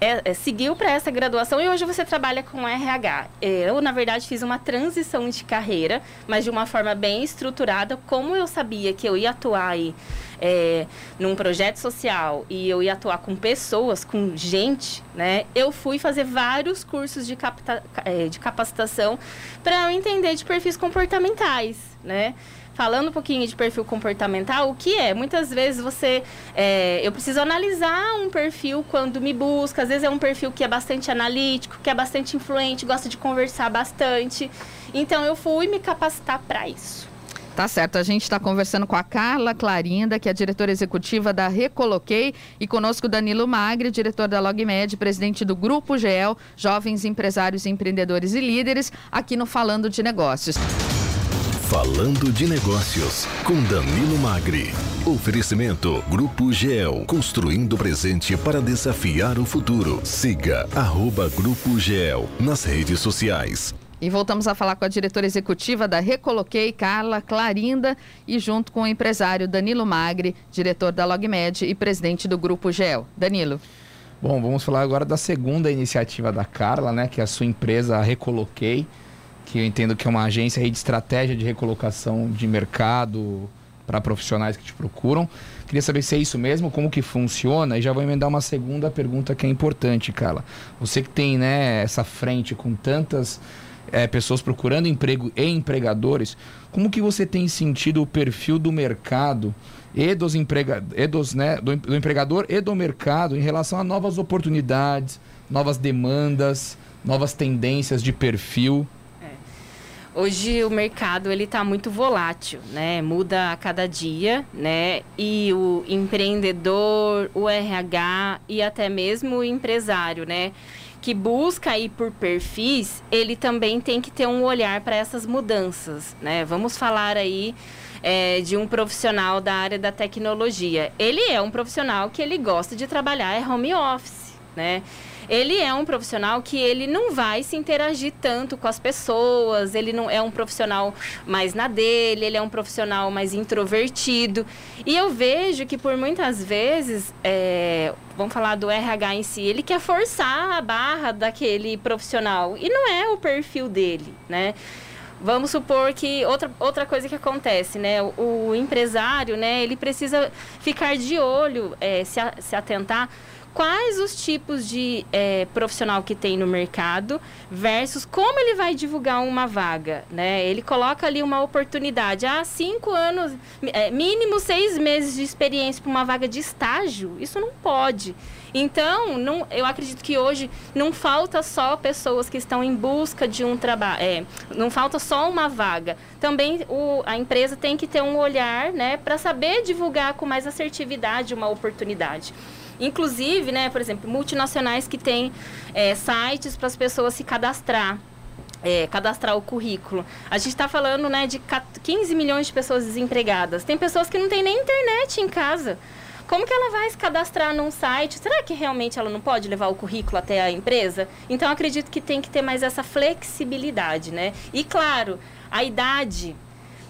é, 0.00 0.20
é, 0.24 0.34
seguiu 0.34 0.74
para 0.76 0.90
essa 0.90 1.10
graduação 1.10 1.60
e 1.60 1.68
hoje 1.68 1.84
você 1.84 2.04
trabalha 2.04 2.42
com 2.42 2.66
RH. 2.66 3.28
Eu, 3.40 3.80
na 3.80 3.92
verdade, 3.92 4.26
fiz 4.26 4.42
uma 4.42 4.58
transição 4.58 5.28
de 5.28 5.44
carreira, 5.44 6.02
mas 6.26 6.44
de 6.44 6.50
uma 6.50 6.66
forma 6.66 6.94
bem 6.94 7.22
estruturada. 7.22 7.96
Como 8.06 8.34
eu 8.36 8.46
sabia 8.46 8.92
que 8.92 9.08
eu 9.08 9.16
ia 9.16 9.30
atuar 9.30 9.68
aí 9.68 9.94
é, 10.40 10.86
num 11.18 11.34
projeto 11.34 11.76
social 11.76 12.44
e 12.50 12.68
eu 12.68 12.82
ia 12.82 12.92
atuar 12.92 13.18
com 13.18 13.34
pessoas, 13.34 14.04
com 14.04 14.36
gente, 14.36 15.02
né? 15.14 15.44
Eu 15.54 15.72
fui 15.72 15.98
fazer 15.98 16.24
vários 16.24 16.84
cursos 16.84 17.26
de, 17.26 17.36
capta, 17.36 17.82
é, 18.04 18.28
de 18.28 18.38
capacitação 18.38 19.18
para 19.62 19.84
eu 19.84 19.90
entender 19.90 20.34
de 20.34 20.44
perfis 20.44 20.76
comportamentais, 20.76 21.78
né? 22.02 22.34
Falando 22.74 23.08
um 23.08 23.12
pouquinho 23.12 23.46
de 23.46 23.54
perfil 23.56 23.84
comportamental, 23.84 24.70
o 24.70 24.74
que 24.74 24.96
é? 24.96 25.14
Muitas 25.14 25.50
vezes 25.50 25.82
você. 25.82 26.22
É, 26.54 27.00
eu 27.02 27.12
preciso 27.12 27.40
analisar 27.40 28.16
um 28.20 28.28
perfil 28.28 28.84
quando 28.90 29.20
me 29.20 29.32
busca. 29.32 29.82
Às 29.82 29.88
vezes 29.88 30.04
é 30.04 30.10
um 30.10 30.18
perfil 30.18 30.52
que 30.52 30.62
é 30.62 30.68
bastante 30.68 31.10
analítico, 31.10 31.78
que 31.82 31.88
é 31.88 31.94
bastante 31.94 32.36
influente, 32.36 32.84
gosta 32.84 33.08
de 33.08 33.16
conversar 33.16 33.70
bastante. 33.70 34.50
Então 34.92 35.24
eu 35.24 35.34
fui 35.34 35.66
me 35.66 35.78
capacitar 35.78 36.40
para 36.46 36.68
isso. 36.68 37.14
Tá 37.54 37.68
certo, 37.68 37.96
a 37.98 38.02
gente 38.02 38.22
está 38.22 38.40
conversando 38.40 38.84
com 38.84 38.96
a 38.96 39.04
Carla 39.04 39.54
Clarinda, 39.54 40.18
que 40.18 40.28
é 40.28 40.32
diretora 40.32 40.72
executiva 40.72 41.32
da 41.32 41.46
Recoloquei, 41.46 42.34
e 42.58 42.66
conosco 42.66 43.08
Danilo 43.08 43.46
Magre, 43.46 43.92
diretor 43.92 44.26
da 44.26 44.40
LogMed, 44.40 44.96
presidente 44.96 45.44
do 45.44 45.54
Grupo 45.54 45.96
GEL, 45.96 46.36
Jovens 46.56 47.04
Empresários, 47.04 47.64
Empreendedores 47.64 48.34
e 48.34 48.40
Líderes, 48.40 48.92
aqui 49.10 49.36
no 49.36 49.46
Falando 49.46 49.88
de 49.88 50.02
Negócios. 50.02 50.56
Falando 51.74 52.32
de 52.32 52.46
Negócios, 52.46 53.26
com 53.42 53.60
Danilo 53.64 54.16
Magri. 54.20 54.70
Oferecimento 55.04 56.04
Grupo 56.08 56.52
GEL, 56.52 57.04
construindo 57.04 57.72
o 57.72 57.76
presente 57.76 58.36
para 58.36 58.60
desafiar 58.62 59.40
o 59.40 59.44
futuro. 59.44 60.00
Siga 60.04 60.68
arroba 60.72 61.28
Grupo 61.30 61.76
GEL 61.76 62.28
nas 62.38 62.62
redes 62.62 63.00
sociais. 63.00 63.74
E 64.00 64.08
voltamos 64.08 64.46
a 64.46 64.54
falar 64.54 64.76
com 64.76 64.84
a 64.84 64.88
diretora 64.88 65.26
executiva 65.26 65.88
da 65.88 65.98
Recoloquei, 65.98 66.70
Carla 66.70 67.20
Clarinda, 67.20 67.96
e 68.24 68.38
junto 68.38 68.70
com 68.70 68.82
o 68.82 68.86
empresário 68.86 69.48
Danilo 69.48 69.84
Magri, 69.84 70.36
diretor 70.52 70.92
da 70.92 71.04
LogMed 71.04 71.66
e 71.66 71.74
presidente 71.74 72.28
do 72.28 72.38
Grupo 72.38 72.70
GEL. 72.70 73.04
Danilo. 73.16 73.60
Bom, 74.22 74.40
vamos 74.40 74.62
falar 74.62 74.82
agora 74.82 75.04
da 75.04 75.16
segunda 75.16 75.72
iniciativa 75.72 76.30
da 76.30 76.44
Carla, 76.44 76.92
né, 76.92 77.08
que 77.08 77.20
é 77.20 77.24
a 77.24 77.26
sua 77.26 77.44
empresa 77.46 77.96
a 77.96 78.00
Recoloquei 78.00 78.86
que 79.44 79.58
eu 79.58 79.64
entendo 79.64 79.94
que 79.94 80.06
é 80.06 80.10
uma 80.10 80.24
agência 80.24 80.62
de 80.62 80.76
estratégia 80.76 81.36
de 81.36 81.44
recolocação 81.44 82.30
de 82.30 82.46
mercado 82.46 83.48
para 83.86 84.00
profissionais 84.00 84.56
que 84.56 84.64
te 84.64 84.72
procuram. 84.72 85.28
Queria 85.66 85.82
saber 85.82 86.02
se 86.02 86.14
é 86.14 86.18
isso 86.18 86.38
mesmo, 86.38 86.70
como 86.70 86.90
que 86.90 87.02
funciona, 87.02 87.78
e 87.78 87.82
já 87.82 87.92
vou 87.92 88.02
emendar 88.02 88.28
uma 88.28 88.40
segunda 88.40 88.90
pergunta 88.90 89.34
que 89.34 89.46
é 89.46 89.48
importante, 89.48 90.12
Carla. 90.12 90.44
Você 90.80 91.02
que 91.02 91.08
tem 91.08 91.38
né, 91.38 91.82
essa 91.82 92.04
frente 92.04 92.54
com 92.54 92.74
tantas 92.74 93.40
é, 93.92 94.06
pessoas 94.06 94.42
procurando 94.42 94.88
emprego 94.88 95.30
e 95.36 95.44
empregadores, 95.44 96.36
como 96.70 96.90
que 96.90 97.00
você 97.00 97.26
tem 97.26 97.46
sentido 97.48 98.02
o 98.02 98.06
perfil 98.06 98.58
do 98.58 98.72
mercado 98.72 99.54
e 99.94 100.14
dos, 100.14 100.34
emprega 100.34 100.82
e 100.96 101.06
dos 101.06 101.34
né, 101.34 101.56
do, 101.56 101.76
do 101.76 101.94
empregador 101.94 102.46
e 102.48 102.60
do 102.60 102.74
mercado 102.74 103.36
em 103.36 103.40
relação 103.40 103.78
a 103.78 103.84
novas 103.84 104.18
oportunidades, 104.18 105.20
novas 105.48 105.78
demandas, 105.78 106.76
novas 107.04 107.32
tendências 107.32 108.02
de 108.02 108.12
perfil? 108.12 108.86
Hoje 110.16 110.62
o 110.62 110.70
mercado 110.70 111.32
ele 111.32 111.42
está 111.42 111.64
muito 111.64 111.90
volátil, 111.90 112.60
né? 112.70 113.02
Muda 113.02 113.50
a 113.50 113.56
cada 113.56 113.88
dia, 113.88 114.46
né? 114.54 115.00
E 115.18 115.52
o 115.52 115.84
empreendedor, 115.88 117.28
o 117.34 117.48
RH 117.48 118.40
e 118.48 118.62
até 118.62 118.88
mesmo 118.88 119.38
o 119.38 119.44
empresário, 119.44 120.24
né? 120.24 120.52
Que 121.02 121.12
busca 121.12 121.76
ir 121.76 121.88
por 121.88 122.12
perfis, 122.12 123.02
ele 123.10 123.34
também 123.34 123.80
tem 123.80 124.00
que 124.00 124.08
ter 124.08 124.28
um 124.28 124.44
olhar 124.44 124.80
para 124.82 124.94
essas 124.94 125.26
mudanças, 125.26 126.14
né? 126.22 126.44
Vamos 126.44 126.78
falar 126.78 127.16
aí 127.16 127.52
é, 128.00 128.40
de 128.40 128.56
um 128.56 128.68
profissional 128.68 129.40
da 129.40 129.54
área 129.54 129.80
da 129.80 129.90
tecnologia. 129.90 130.92
Ele 130.96 131.22
é 131.22 131.42
um 131.42 131.50
profissional 131.50 132.08
que 132.08 132.22
ele 132.22 132.38
gosta 132.38 132.76
de 132.76 132.86
trabalhar 132.86 133.34
é 133.34 133.44
home 133.44 133.74
office, 133.74 134.34
né? 134.54 134.80
Ele 135.28 135.58
é 135.58 135.72
um 135.72 135.84
profissional 135.84 136.42
que 136.42 136.58
ele 136.58 136.86
não 136.86 137.12
vai 137.12 137.42
se 137.42 137.56
interagir 137.56 138.12
tanto 138.20 138.56
com 138.56 138.68
as 138.68 138.78
pessoas, 138.78 139.74
ele 139.74 139.92
não 139.92 140.10
é 140.10 140.20
um 140.20 140.30
profissional 140.30 140.94
mais 141.26 141.54
na 141.54 141.68
dele, 141.68 142.24
ele 142.24 142.36
é 142.36 142.42
um 142.42 142.48
profissional 142.48 143.10
mais 143.10 143.34
introvertido. 143.34 144.46
E 144.84 144.96
eu 144.96 145.10
vejo 145.10 145.66
que 145.66 145.78
por 145.78 145.96
muitas 145.96 146.42
vezes, 146.42 147.12
é, 147.22 147.92
vamos 148.16 148.32
falar 148.32 148.56
do 148.56 148.70
RH 148.70 149.14
em 149.14 149.22
si, 149.22 149.42
ele 149.42 149.62
quer 149.62 149.80
forçar 149.80 150.52
a 150.52 150.60
barra 150.60 151.12
daquele 151.12 151.76
profissional 151.76 152.56
e 152.56 152.68
não 152.68 152.90
é 152.90 153.08
o 153.08 153.16
perfil 153.16 153.68
dele, 153.68 154.14
né? 154.28 154.54
Vamos 155.20 155.50
supor 155.50 155.94
que 155.94 156.24
outra, 156.26 156.50
outra 156.58 156.84
coisa 156.84 157.08
que 157.08 157.14
acontece, 157.14 157.78
né? 157.78 158.02
O, 158.02 158.48
o 158.48 158.54
empresário, 158.54 159.36
né? 159.36 159.62
Ele 159.62 159.76
precisa 159.76 160.30
ficar 160.60 160.96
de 160.96 161.18
olho, 161.18 161.74
é, 161.80 162.04
se, 162.04 162.20
a, 162.20 162.34
se 162.38 162.54
atentar 162.54 163.08
quais 163.54 164.00
os 164.00 164.22
tipos 164.22 164.68
de 164.68 165.06
é, 165.12 165.46
profissional 165.54 166.02
que 166.02 166.14
tem 166.14 166.36
no 166.36 166.46
mercado 166.46 167.20
versus 167.48 168.04
como 168.04 168.38
ele 168.40 168.56
vai 168.56 168.74
divulgar 168.74 169.22
uma 169.22 169.46
vaga, 169.46 170.04
né? 170.10 170.44
Ele 170.44 170.60
coloca 170.60 171.06
ali 171.06 171.22
uma 171.22 171.40
oportunidade, 171.40 172.26
ah, 172.26 172.44
cinco 172.44 172.90
anos, 172.90 173.32
é, 173.62 173.92
mínimo 173.92 174.40
seis 174.40 174.76
meses 174.76 175.14
de 175.14 175.22
experiência 175.22 175.80
para 175.80 175.90
uma 175.90 176.04
vaga 176.04 176.26
de 176.26 176.40
estágio, 176.40 177.16
isso 177.20 177.38
não 177.38 177.50
pode. 177.62 178.14
Então, 178.52 179.18
não, 179.18 179.46
eu 179.50 179.64
acredito 179.66 180.02
que 180.02 180.16
hoje 180.18 180.50
não 180.74 180.92
falta 180.92 181.42
só 181.42 181.76
pessoas 181.76 182.28
que 182.28 182.36
estão 182.36 182.62
em 182.62 182.74
busca 182.74 183.26
de 183.26 183.44
um 183.44 183.56
trabalho, 183.56 184.02
é, 184.02 184.24
não 184.54 184.70
falta 184.70 184.98
só 184.98 185.28
uma 185.30 185.48
vaga. 185.48 185.96
Também 186.20 186.64
o, 186.68 187.02
a 187.06 187.16
empresa 187.16 187.56
tem 187.56 187.76
que 187.76 187.86
ter 187.86 188.02
um 188.02 188.16
olhar, 188.16 188.72
né, 188.72 188.96
para 188.96 189.16
saber 189.16 189.62
divulgar 189.62 190.14
com 190.14 190.26
mais 190.26 190.46
assertividade 190.46 191.34
uma 191.34 191.48
oportunidade. 191.48 192.32
Inclusive, 192.78 193.52
né, 193.52 193.70
por 193.70 193.80
exemplo, 193.80 194.08
multinacionais 194.10 194.88
que 194.88 194.98
têm 194.98 195.32
é, 195.72 195.94
sites 195.94 196.56
para 196.56 196.66
as 196.66 196.76
pessoas 196.76 197.14
se 197.14 197.24
cadastrar. 197.24 197.98
É, 198.62 198.86
cadastrar 198.86 199.36
o 199.36 199.42
currículo. 199.42 200.06
A 200.30 200.38
gente 200.38 200.48
está 200.48 200.66
falando 200.66 201.06
né, 201.10 201.26
de 201.26 201.38
15 201.82 202.14
milhões 202.14 202.46
de 202.46 202.52
pessoas 202.52 202.86
desempregadas. 202.86 203.62
Tem 203.62 203.76
pessoas 203.76 204.08
que 204.08 204.16
não 204.16 204.26
têm 204.26 204.42
nem 204.42 204.58
internet 204.58 205.20
em 205.20 205.28
casa. 205.28 205.78
Como 206.26 206.46
que 206.46 206.52
ela 206.52 206.70
vai 206.70 206.88
se 206.88 206.96
cadastrar 206.96 207.54
num 207.54 207.70
site? 207.70 208.18
Será 208.18 208.42
que 208.42 208.54
realmente 208.54 208.98
ela 208.98 209.10
não 209.10 209.20
pode 209.20 209.48
levar 209.48 209.68
o 209.68 209.74
currículo 209.74 210.16
até 210.16 210.40
a 210.40 210.50
empresa? 210.50 211.06
Então, 211.28 211.50
acredito 211.50 211.90
que 211.90 212.00
tem 212.00 212.22
que 212.22 212.30
ter 212.30 212.40
mais 212.40 212.62
essa 212.62 212.82
flexibilidade, 212.82 214.10
né? 214.10 214.32
E, 214.52 214.64
claro, 214.64 215.18
a 215.50 215.62
idade 215.62 216.34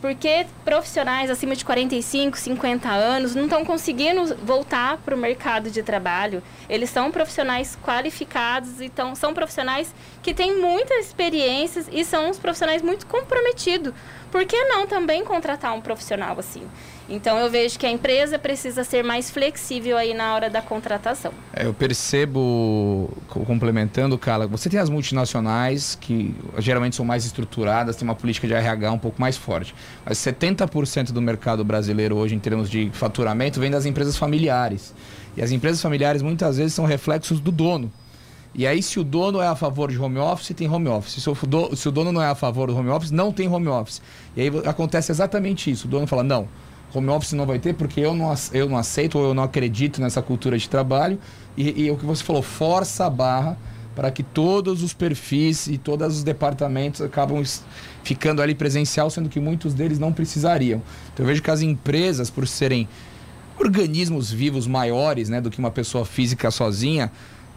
porque 0.04 0.44
profissionais 0.66 1.30
acima 1.30 1.56
de 1.56 1.64
45, 1.64 2.36
50 2.36 2.90
anos 2.90 3.34
não 3.34 3.44
estão 3.44 3.64
conseguindo 3.64 4.36
voltar 4.36 4.98
para 4.98 5.14
o 5.14 5.18
mercado 5.18 5.70
de 5.70 5.82
trabalho. 5.82 6.42
Eles 6.68 6.90
são 6.90 7.10
profissionais 7.10 7.74
qualificados, 7.82 8.82
então 8.82 9.14
são 9.14 9.32
profissionais 9.32 9.94
que 10.22 10.34
têm 10.34 10.60
muitas 10.60 11.06
experiências 11.06 11.88
e 11.90 12.04
são 12.04 12.28
uns 12.28 12.38
profissionais 12.38 12.82
muito 12.82 13.06
comprometidos. 13.06 13.94
Por 14.30 14.44
que 14.44 14.62
não 14.64 14.86
também 14.86 15.24
contratar 15.24 15.72
um 15.72 15.80
profissional 15.80 16.38
assim? 16.38 16.68
Então 17.08 17.38
eu 17.38 17.50
vejo 17.50 17.78
que 17.78 17.84
a 17.84 17.90
empresa 17.90 18.38
precisa 18.38 18.82
ser 18.82 19.04
mais 19.04 19.30
flexível 19.30 19.96
aí 19.96 20.14
na 20.14 20.34
hora 20.34 20.48
da 20.48 20.62
contratação. 20.62 21.32
É, 21.52 21.66
eu 21.66 21.74
percebo, 21.74 23.10
complementando, 23.28 24.16
Carla, 24.16 24.46
você 24.46 24.70
tem 24.70 24.80
as 24.80 24.88
multinacionais 24.88 25.96
que 26.00 26.34
geralmente 26.58 26.96
são 26.96 27.04
mais 27.04 27.26
estruturadas, 27.26 27.96
tem 27.96 28.08
uma 28.08 28.14
política 28.14 28.46
de 28.46 28.54
RH 28.54 28.92
um 28.92 28.98
pouco 28.98 29.20
mais 29.20 29.36
forte. 29.36 29.74
Mas 30.04 30.18
70% 30.18 31.12
do 31.12 31.20
mercado 31.20 31.62
brasileiro 31.64 32.16
hoje, 32.16 32.34
em 32.34 32.38
termos 32.38 32.70
de 32.70 32.90
faturamento, 32.92 33.60
vem 33.60 33.70
das 33.70 33.84
empresas 33.84 34.16
familiares. 34.16 34.94
E 35.36 35.42
as 35.42 35.50
empresas 35.50 35.82
familiares 35.82 36.22
muitas 36.22 36.56
vezes 36.56 36.72
são 36.72 36.86
reflexos 36.86 37.38
do 37.38 37.50
dono. 37.50 37.92
E 38.54 38.68
aí, 38.68 38.80
se 38.80 39.00
o 39.00 39.04
dono 39.04 39.40
é 39.40 39.48
a 39.48 39.56
favor 39.56 39.90
de 39.90 39.98
home 39.98 40.18
office, 40.18 40.54
tem 40.54 40.70
home 40.70 40.86
office. 40.88 41.20
Se 41.20 41.28
o, 41.88 41.92
dono, 41.92 42.12
não 42.12 42.22
é 42.22 42.28
a 42.28 42.36
favor 42.36 42.68
do 42.68 42.76
home 42.76 42.88
office, 42.88 43.10
não 43.10 43.32
tem 43.32 43.48
home 43.48 43.66
office. 43.66 44.00
E 44.36 44.42
aí 44.42 44.48
acontece 44.64 45.10
exatamente 45.10 45.72
isso. 45.72 45.88
O 45.88 45.90
dono 45.90 46.06
fala: 46.06 46.22
não, 46.22 46.48
home 46.94 47.08
office 47.08 47.32
não 47.32 47.46
vai 47.46 47.58
ter 47.58 47.74
porque 47.74 48.00
eu 48.00 48.14
não, 48.14 48.32
eu 48.52 48.68
não 48.68 48.76
aceito 48.76 49.18
ou 49.18 49.24
eu 49.24 49.34
não 49.34 49.42
acredito 49.42 50.00
nessa 50.00 50.22
cultura 50.22 50.56
de 50.56 50.68
trabalho. 50.68 51.18
E, 51.56 51.84
e 51.84 51.90
o 51.90 51.96
que 51.96 52.04
você 52.04 52.22
falou, 52.22 52.42
força 52.42 53.06
a 53.06 53.10
barra 53.10 53.56
para 53.94 54.10
que 54.10 54.22
todos 54.22 54.82
os 54.82 54.92
perfis 54.92 55.66
e 55.66 55.78
todos 55.78 56.16
os 56.16 56.24
departamentos 56.24 57.00
acabam 57.00 57.42
ficando 58.02 58.42
ali 58.42 58.54
presencial, 58.54 59.08
sendo 59.08 59.28
que 59.28 59.38
muitos 59.38 59.72
deles 59.72 59.98
não 59.98 60.12
precisariam. 60.12 60.82
Então 61.12 61.24
eu 61.24 61.28
vejo 61.28 61.42
que 61.42 61.50
as 61.50 61.62
empresas, 61.62 62.28
por 62.28 62.46
serem 62.48 62.88
organismos 63.58 64.32
vivos 64.32 64.66
maiores 64.66 65.28
né, 65.28 65.40
do 65.40 65.50
que 65.50 65.58
uma 65.58 65.70
pessoa 65.70 66.04
física 66.04 66.50
sozinha, 66.50 67.10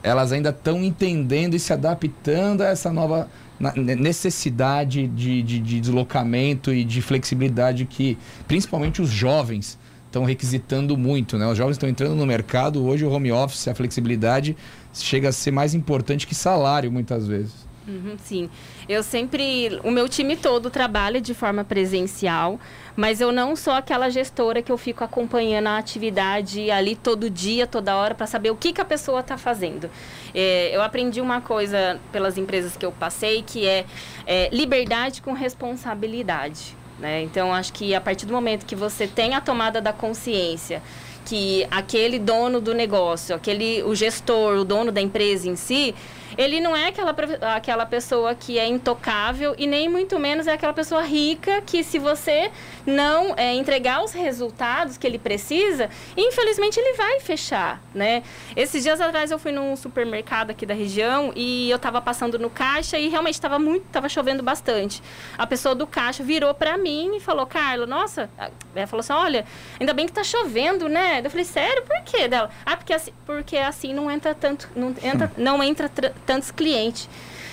elas 0.04 0.32
ainda 0.32 0.50
estão 0.50 0.84
entendendo 0.84 1.56
e 1.56 1.60
se 1.60 1.74
adaptando 1.74 2.62
a 2.62 2.68
essa 2.68 2.92
nova 2.92 3.30
necessidade 3.76 5.08
de, 5.08 5.42
de, 5.42 5.60
de, 5.60 5.82
deslocamento 5.82 6.72
e 6.72 6.84
de 6.84 7.02
flexibilidade 7.02 7.86
que 7.86 8.18
principalmente 8.48 9.02
os 9.02 9.10
jovens 9.10 9.80
estão 10.06 10.24
requisitando 10.24 10.96
muito. 10.96 11.38
Né? 11.38 11.48
Os 11.48 11.58
jovens 11.58 11.74
estão 11.74 11.90
entrando 11.90 12.16
no 12.16 12.26
mercado, 12.26 12.86
hoje 12.86 13.04
o 13.04 13.12
home 13.12 13.32
office, 13.32 13.68
a 13.68 13.76
flexibilidade 13.76 14.56
chega 14.94 15.30
a 15.30 15.32
ser 15.32 15.52
mais 15.52 15.74
importante 15.74 16.26
que 16.26 16.36
salário 16.36 16.92
muitas 16.92 17.28
vezes. 17.28 17.67
Uhum, 17.88 18.18
sim. 18.22 18.50
Eu 18.90 19.02
sempre. 19.02 19.80
O 19.84 19.90
meu 19.90 20.10
time 20.10 20.36
todo 20.36 20.70
trabalha 20.70 21.22
de 21.22 21.34
forma 21.34 21.64
presencial, 21.64 22.60
mas 22.98 23.22
eu 23.22 23.32
não 23.32 23.56
sou 23.56 23.72
aquela 23.72 24.10
gestora 24.10 24.62
que 24.62 24.72
eu 24.72 24.78
fico 24.78 25.06
acompanhando 25.06 25.68
a 25.68 25.78
atividade 25.78 26.70
ali 26.70 26.98
todo 26.98 27.30
dia, 27.30 27.66
toda 27.66 27.96
hora, 27.96 28.14
para 28.14 28.28
saber 28.28 28.52
o 28.52 28.58
que, 28.58 28.74
que 28.74 28.82
a 28.82 28.86
pessoa 28.86 29.22
está 29.22 29.38
fazendo. 29.38 29.90
É, 30.36 30.76
eu 30.76 30.82
aprendi 30.82 31.22
uma 31.22 31.40
coisa 31.40 31.98
pelas 32.12 32.38
empresas 32.38 32.76
que 32.76 32.86
eu 32.86 32.92
passei, 32.92 33.42
que 33.42 33.66
é, 33.66 33.86
é 34.26 34.50
liberdade 34.52 35.22
com 35.22 35.32
responsabilidade. 35.32 36.76
Né? 37.00 37.22
Então, 37.22 37.54
acho 37.54 37.72
que 37.72 37.96
a 37.96 38.02
partir 38.02 38.26
do 38.26 38.34
momento 38.34 38.66
que 38.66 38.76
você 38.76 39.08
tem 39.08 39.34
a 39.34 39.40
tomada 39.40 39.80
da 39.80 39.94
consciência 39.94 40.82
que 41.28 41.68
aquele 41.70 42.18
dono 42.18 42.62
do 42.62 42.74
negócio, 42.74 43.36
aquele 43.36 43.84
o 43.84 43.94
gestor, 43.94 44.60
o 44.60 44.64
dono 44.64 44.94
da 44.94 45.02
empresa 45.02 45.50
em 45.50 45.58
si, 45.58 45.94
ele 46.38 46.62
não 46.62 46.76
é 46.76 46.88
aquela, 46.88 47.16
aquela 47.56 47.86
pessoa 47.86 48.34
que 48.36 48.58
é 48.58 48.66
intocável 48.66 49.56
e 49.58 49.68
nem 49.68 49.90
muito 49.90 50.20
menos 50.20 50.48
é 50.48 50.54
aquela 50.54 50.74
pessoa 50.74 51.02
rica 51.02 51.62
que 51.62 51.84
se 51.84 52.00
você 52.00 52.52
não 52.86 53.34
é, 53.36 53.54
entregar 53.56 54.04
os 54.04 54.14
resultados 54.14 54.98
que 54.98 55.06
ele 55.06 55.18
precisa, 55.18 55.90
infelizmente 56.16 56.80
ele 56.80 56.94
vai 56.96 57.20
fechar, 57.20 57.82
né? 57.94 58.24
Esses 58.56 58.84
dias 58.84 59.02
atrás 59.02 59.32
eu 59.32 59.40
fui 59.40 59.52
num 59.52 59.76
supermercado 59.76 60.52
aqui 60.52 60.66
da 60.66 60.74
região 60.74 61.34
e 61.36 61.70
eu 61.70 61.78
estava 61.78 62.00
passando 62.00 62.38
no 62.38 62.50
caixa 62.50 62.98
e 63.00 63.10
realmente 63.10 63.34
estava 63.34 63.58
muito, 63.58 63.86
estava 63.86 64.08
chovendo 64.08 64.44
bastante. 64.44 65.02
A 65.38 65.48
pessoa 65.48 65.74
do 65.76 65.88
caixa 65.88 66.24
virou 66.24 66.54
para 66.54 66.78
mim 66.78 67.16
e 67.16 67.20
falou: 67.20 67.46
"Carla, 67.46 67.86
nossa", 67.86 68.30
ela 68.76 68.88
falou 68.88 69.02
assim: 69.02 69.14
"Olha, 69.14 69.46
ainda 69.80 69.94
bem 69.94 70.06
que 70.06 70.12
está 70.12 70.24
chovendo, 70.24 70.88
né?" 70.88 71.17
Eu 71.26 71.32
falei: 71.32 71.46
"Sério? 71.46 71.84
Por 71.84 72.02
quê?" 72.04 72.28
Dela: 72.28 72.50
"Ah, 72.66 72.78
porque 72.78 72.94
assim, 72.94 73.12
porque 73.26 73.58
assim 73.58 73.94
não 73.94 74.10
entra 74.12 74.36
tanto, 74.36 74.70
não 74.76 74.90
entra, 75.02 75.32
não 75.38 75.64
entra 75.64 75.90
tantos 76.26 76.52
clientes. 76.52 77.10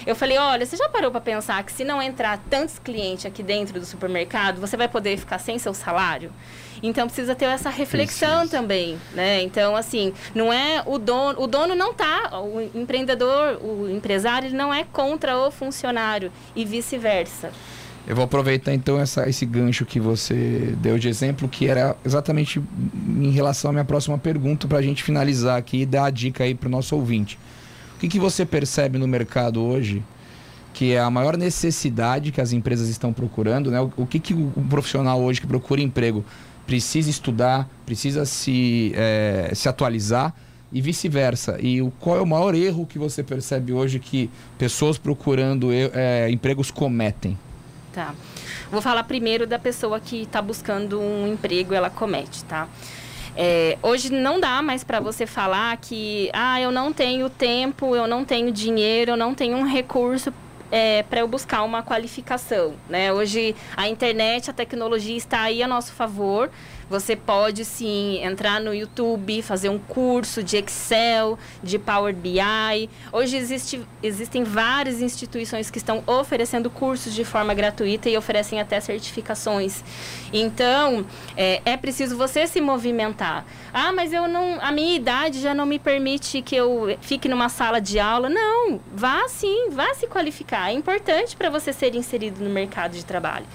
Eu 0.06 0.14
falei, 0.14 0.36
olha, 0.36 0.66
você 0.66 0.76
já 0.76 0.88
parou 0.88 1.10
para 1.10 1.20
pensar 1.20 1.62
que 1.64 1.72
se 1.72 1.82
não 1.82 2.00
entrar 2.02 2.38
tantos 2.50 2.78
clientes 2.78 3.24
aqui 3.24 3.42
dentro 3.42 3.80
do 3.80 3.86
supermercado, 3.86 4.60
você 4.60 4.76
vai 4.76 4.86
poder 4.86 5.16
ficar 5.16 5.38
sem 5.38 5.58
seu 5.58 5.72
salário? 5.72 6.30
Então 6.82 7.06
precisa 7.06 7.34
ter 7.34 7.46
essa 7.46 7.70
reflexão 7.70 8.46
também, 8.46 9.00
né? 9.12 9.40
Então 9.42 9.74
assim, 9.74 10.12
não 10.34 10.52
é 10.52 10.82
o 10.84 10.98
dono, 10.98 11.42
o 11.42 11.46
dono 11.46 11.74
não 11.74 11.94
tá, 11.94 12.38
o 12.38 12.60
empreendedor, 12.74 13.58
o 13.62 13.88
empresário, 13.88 14.48
ele 14.48 14.56
não 14.56 14.74
é 14.74 14.84
contra 14.84 15.38
o 15.38 15.50
funcionário 15.50 16.30
e 16.54 16.64
vice-versa. 16.64 17.50
Eu 18.06 18.14
vou 18.14 18.24
aproveitar 18.24 18.74
então 18.74 19.00
essa, 19.00 19.28
esse 19.28 19.46
gancho 19.46 19.86
que 19.86 19.98
você 19.98 20.74
deu 20.78 20.98
de 20.98 21.08
exemplo, 21.08 21.48
que 21.48 21.66
era 21.66 21.96
exatamente 22.04 22.62
em 23.06 23.30
relação 23.30 23.70
à 23.70 23.72
minha 23.72 23.84
próxima 23.84 24.18
pergunta, 24.18 24.68
para 24.68 24.78
a 24.78 24.82
gente 24.82 25.02
finalizar 25.02 25.56
aqui 25.56 25.82
e 25.82 25.86
dar 25.86 26.06
a 26.06 26.10
dica 26.10 26.44
aí 26.44 26.54
para 26.54 26.66
o 26.66 26.70
nosso 26.70 26.94
ouvinte. 26.94 27.38
O 27.96 28.00
que, 28.00 28.08
que 28.08 28.18
você 28.18 28.44
percebe 28.44 28.98
no 28.98 29.08
mercado 29.08 29.62
hoje 29.62 30.02
que 30.74 30.92
é 30.92 31.00
a 31.00 31.08
maior 31.08 31.36
necessidade 31.36 32.32
que 32.32 32.40
as 32.40 32.52
empresas 32.52 32.88
estão 32.88 33.12
procurando, 33.12 33.70
né? 33.70 33.80
O, 33.80 33.92
o 33.98 34.06
que, 34.06 34.18
que 34.18 34.34
o, 34.34 34.50
profissional 34.68 35.22
hoje 35.22 35.40
que 35.40 35.46
procura 35.46 35.80
emprego 35.80 36.24
precisa 36.66 37.08
estudar, 37.08 37.68
precisa 37.86 38.26
se, 38.26 38.92
é, 38.96 39.52
se 39.54 39.68
atualizar 39.68 40.34
e 40.72 40.82
vice-versa. 40.82 41.58
E 41.60 41.80
o, 41.80 41.92
qual 42.00 42.18
é 42.18 42.20
o 42.20 42.26
maior 42.26 42.54
erro 42.54 42.84
que 42.84 42.98
você 42.98 43.22
percebe 43.22 43.72
hoje 43.72 44.00
que 44.00 44.28
pessoas 44.58 44.98
procurando 44.98 45.68
é, 45.72 46.28
empregos 46.30 46.72
cometem? 46.72 47.38
Tá. 47.94 48.12
Vou 48.70 48.82
falar 48.82 49.04
primeiro 49.04 49.46
da 49.46 49.58
pessoa 49.58 50.00
que 50.00 50.22
está 50.22 50.42
buscando 50.42 51.00
um 51.00 51.28
emprego, 51.28 51.72
ela 51.72 51.88
comete, 51.88 52.44
tá? 52.44 52.68
É, 53.36 53.78
hoje 53.82 54.12
não 54.12 54.40
dá 54.40 54.60
mais 54.62 54.82
para 54.82 54.98
você 55.00 55.26
falar 55.26 55.76
que, 55.76 56.30
ah, 56.32 56.60
eu 56.60 56.72
não 56.72 56.92
tenho 56.92 57.30
tempo, 57.30 57.94
eu 57.94 58.06
não 58.06 58.24
tenho 58.24 58.50
dinheiro, 58.50 59.12
eu 59.12 59.16
não 59.16 59.34
tenho 59.34 59.56
um 59.56 59.64
recurso 59.64 60.32
é, 60.70 61.04
para 61.04 61.20
eu 61.20 61.28
buscar 61.28 61.62
uma 61.62 61.82
qualificação. 61.82 62.74
Né? 62.88 63.12
Hoje 63.12 63.54
a 63.76 63.88
internet, 63.88 64.50
a 64.50 64.52
tecnologia 64.52 65.16
está 65.16 65.42
aí 65.42 65.62
a 65.62 65.68
nosso 65.68 65.92
favor. 65.92 66.50
Você 66.88 67.16
pode 67.16 67.64
sim 67.64 68.22
entrar 68.22 68.60
no 68.60 68.74
YouTube, 68.74 69.42
fazer 69.42 69.68
um 69.68 69.78
curso 69.78 70.42
de 70.42 70.56
Excel, 70.56 71.38
de 71.62 71.78
Power 71.78 72.14
BI. 72.14 72.88
Hoje 73.12 73.36
existe, 73.36 73.80
existem 74.02 74.44
várias 74.44 75.00
instituições 75.00 75.70
que 75.70 75.78
estão 75.78 76.02
oferecendo 76.06 76.68
cursos 76.70 77.14
de 77.14 77.24
forma 77.24 77.54
gratuita 77.54 78.08
e 78.08 78.16
oferecem 78.16 78.60
até 78.60 78.80
certificações. 78.80 79.82
Então, 80.32 81.06
é, 81.36 81.62
é 81.64 81.76
preciso 81.76 82.16
você 82.16 82.46
se 82.46 82.60
movimentar. 82.60 83.44
Ah, 83.72 83.92
mas 83.92 84.12
eu 84.12 84.28
não. 84.28 84.58
A 84.60 84.70
minha 84.70 84.94
idade 84.94 85.40
já 85.40 85.54
não 85.54 85.66
me 85.66 85.78
permite 85.78 86.42
que 86.42 86.54
eu 86.54 86.96
fique 87.00 87.28
numa 87.28 87.48
sala 87.48 87.80
de 87.80 87.98
aula. 87.98 88.28
Não, 88.28 88.80
vá 88.92 89.26
sim, 89.28 89.70
vá 89.70 89.94
se 89.94 90.06
qualificar. 90.06 90.70
É 90.70 90.72
importante 90.72 91.36
para 91.36 91.50
você 91.50 91.72
ser 91.72 91.94
inserido 91.94 92.42
no 92.42 92.50
mercado 92.50 92.92
de 92.92 93.04
trabalho. 93.04 93.46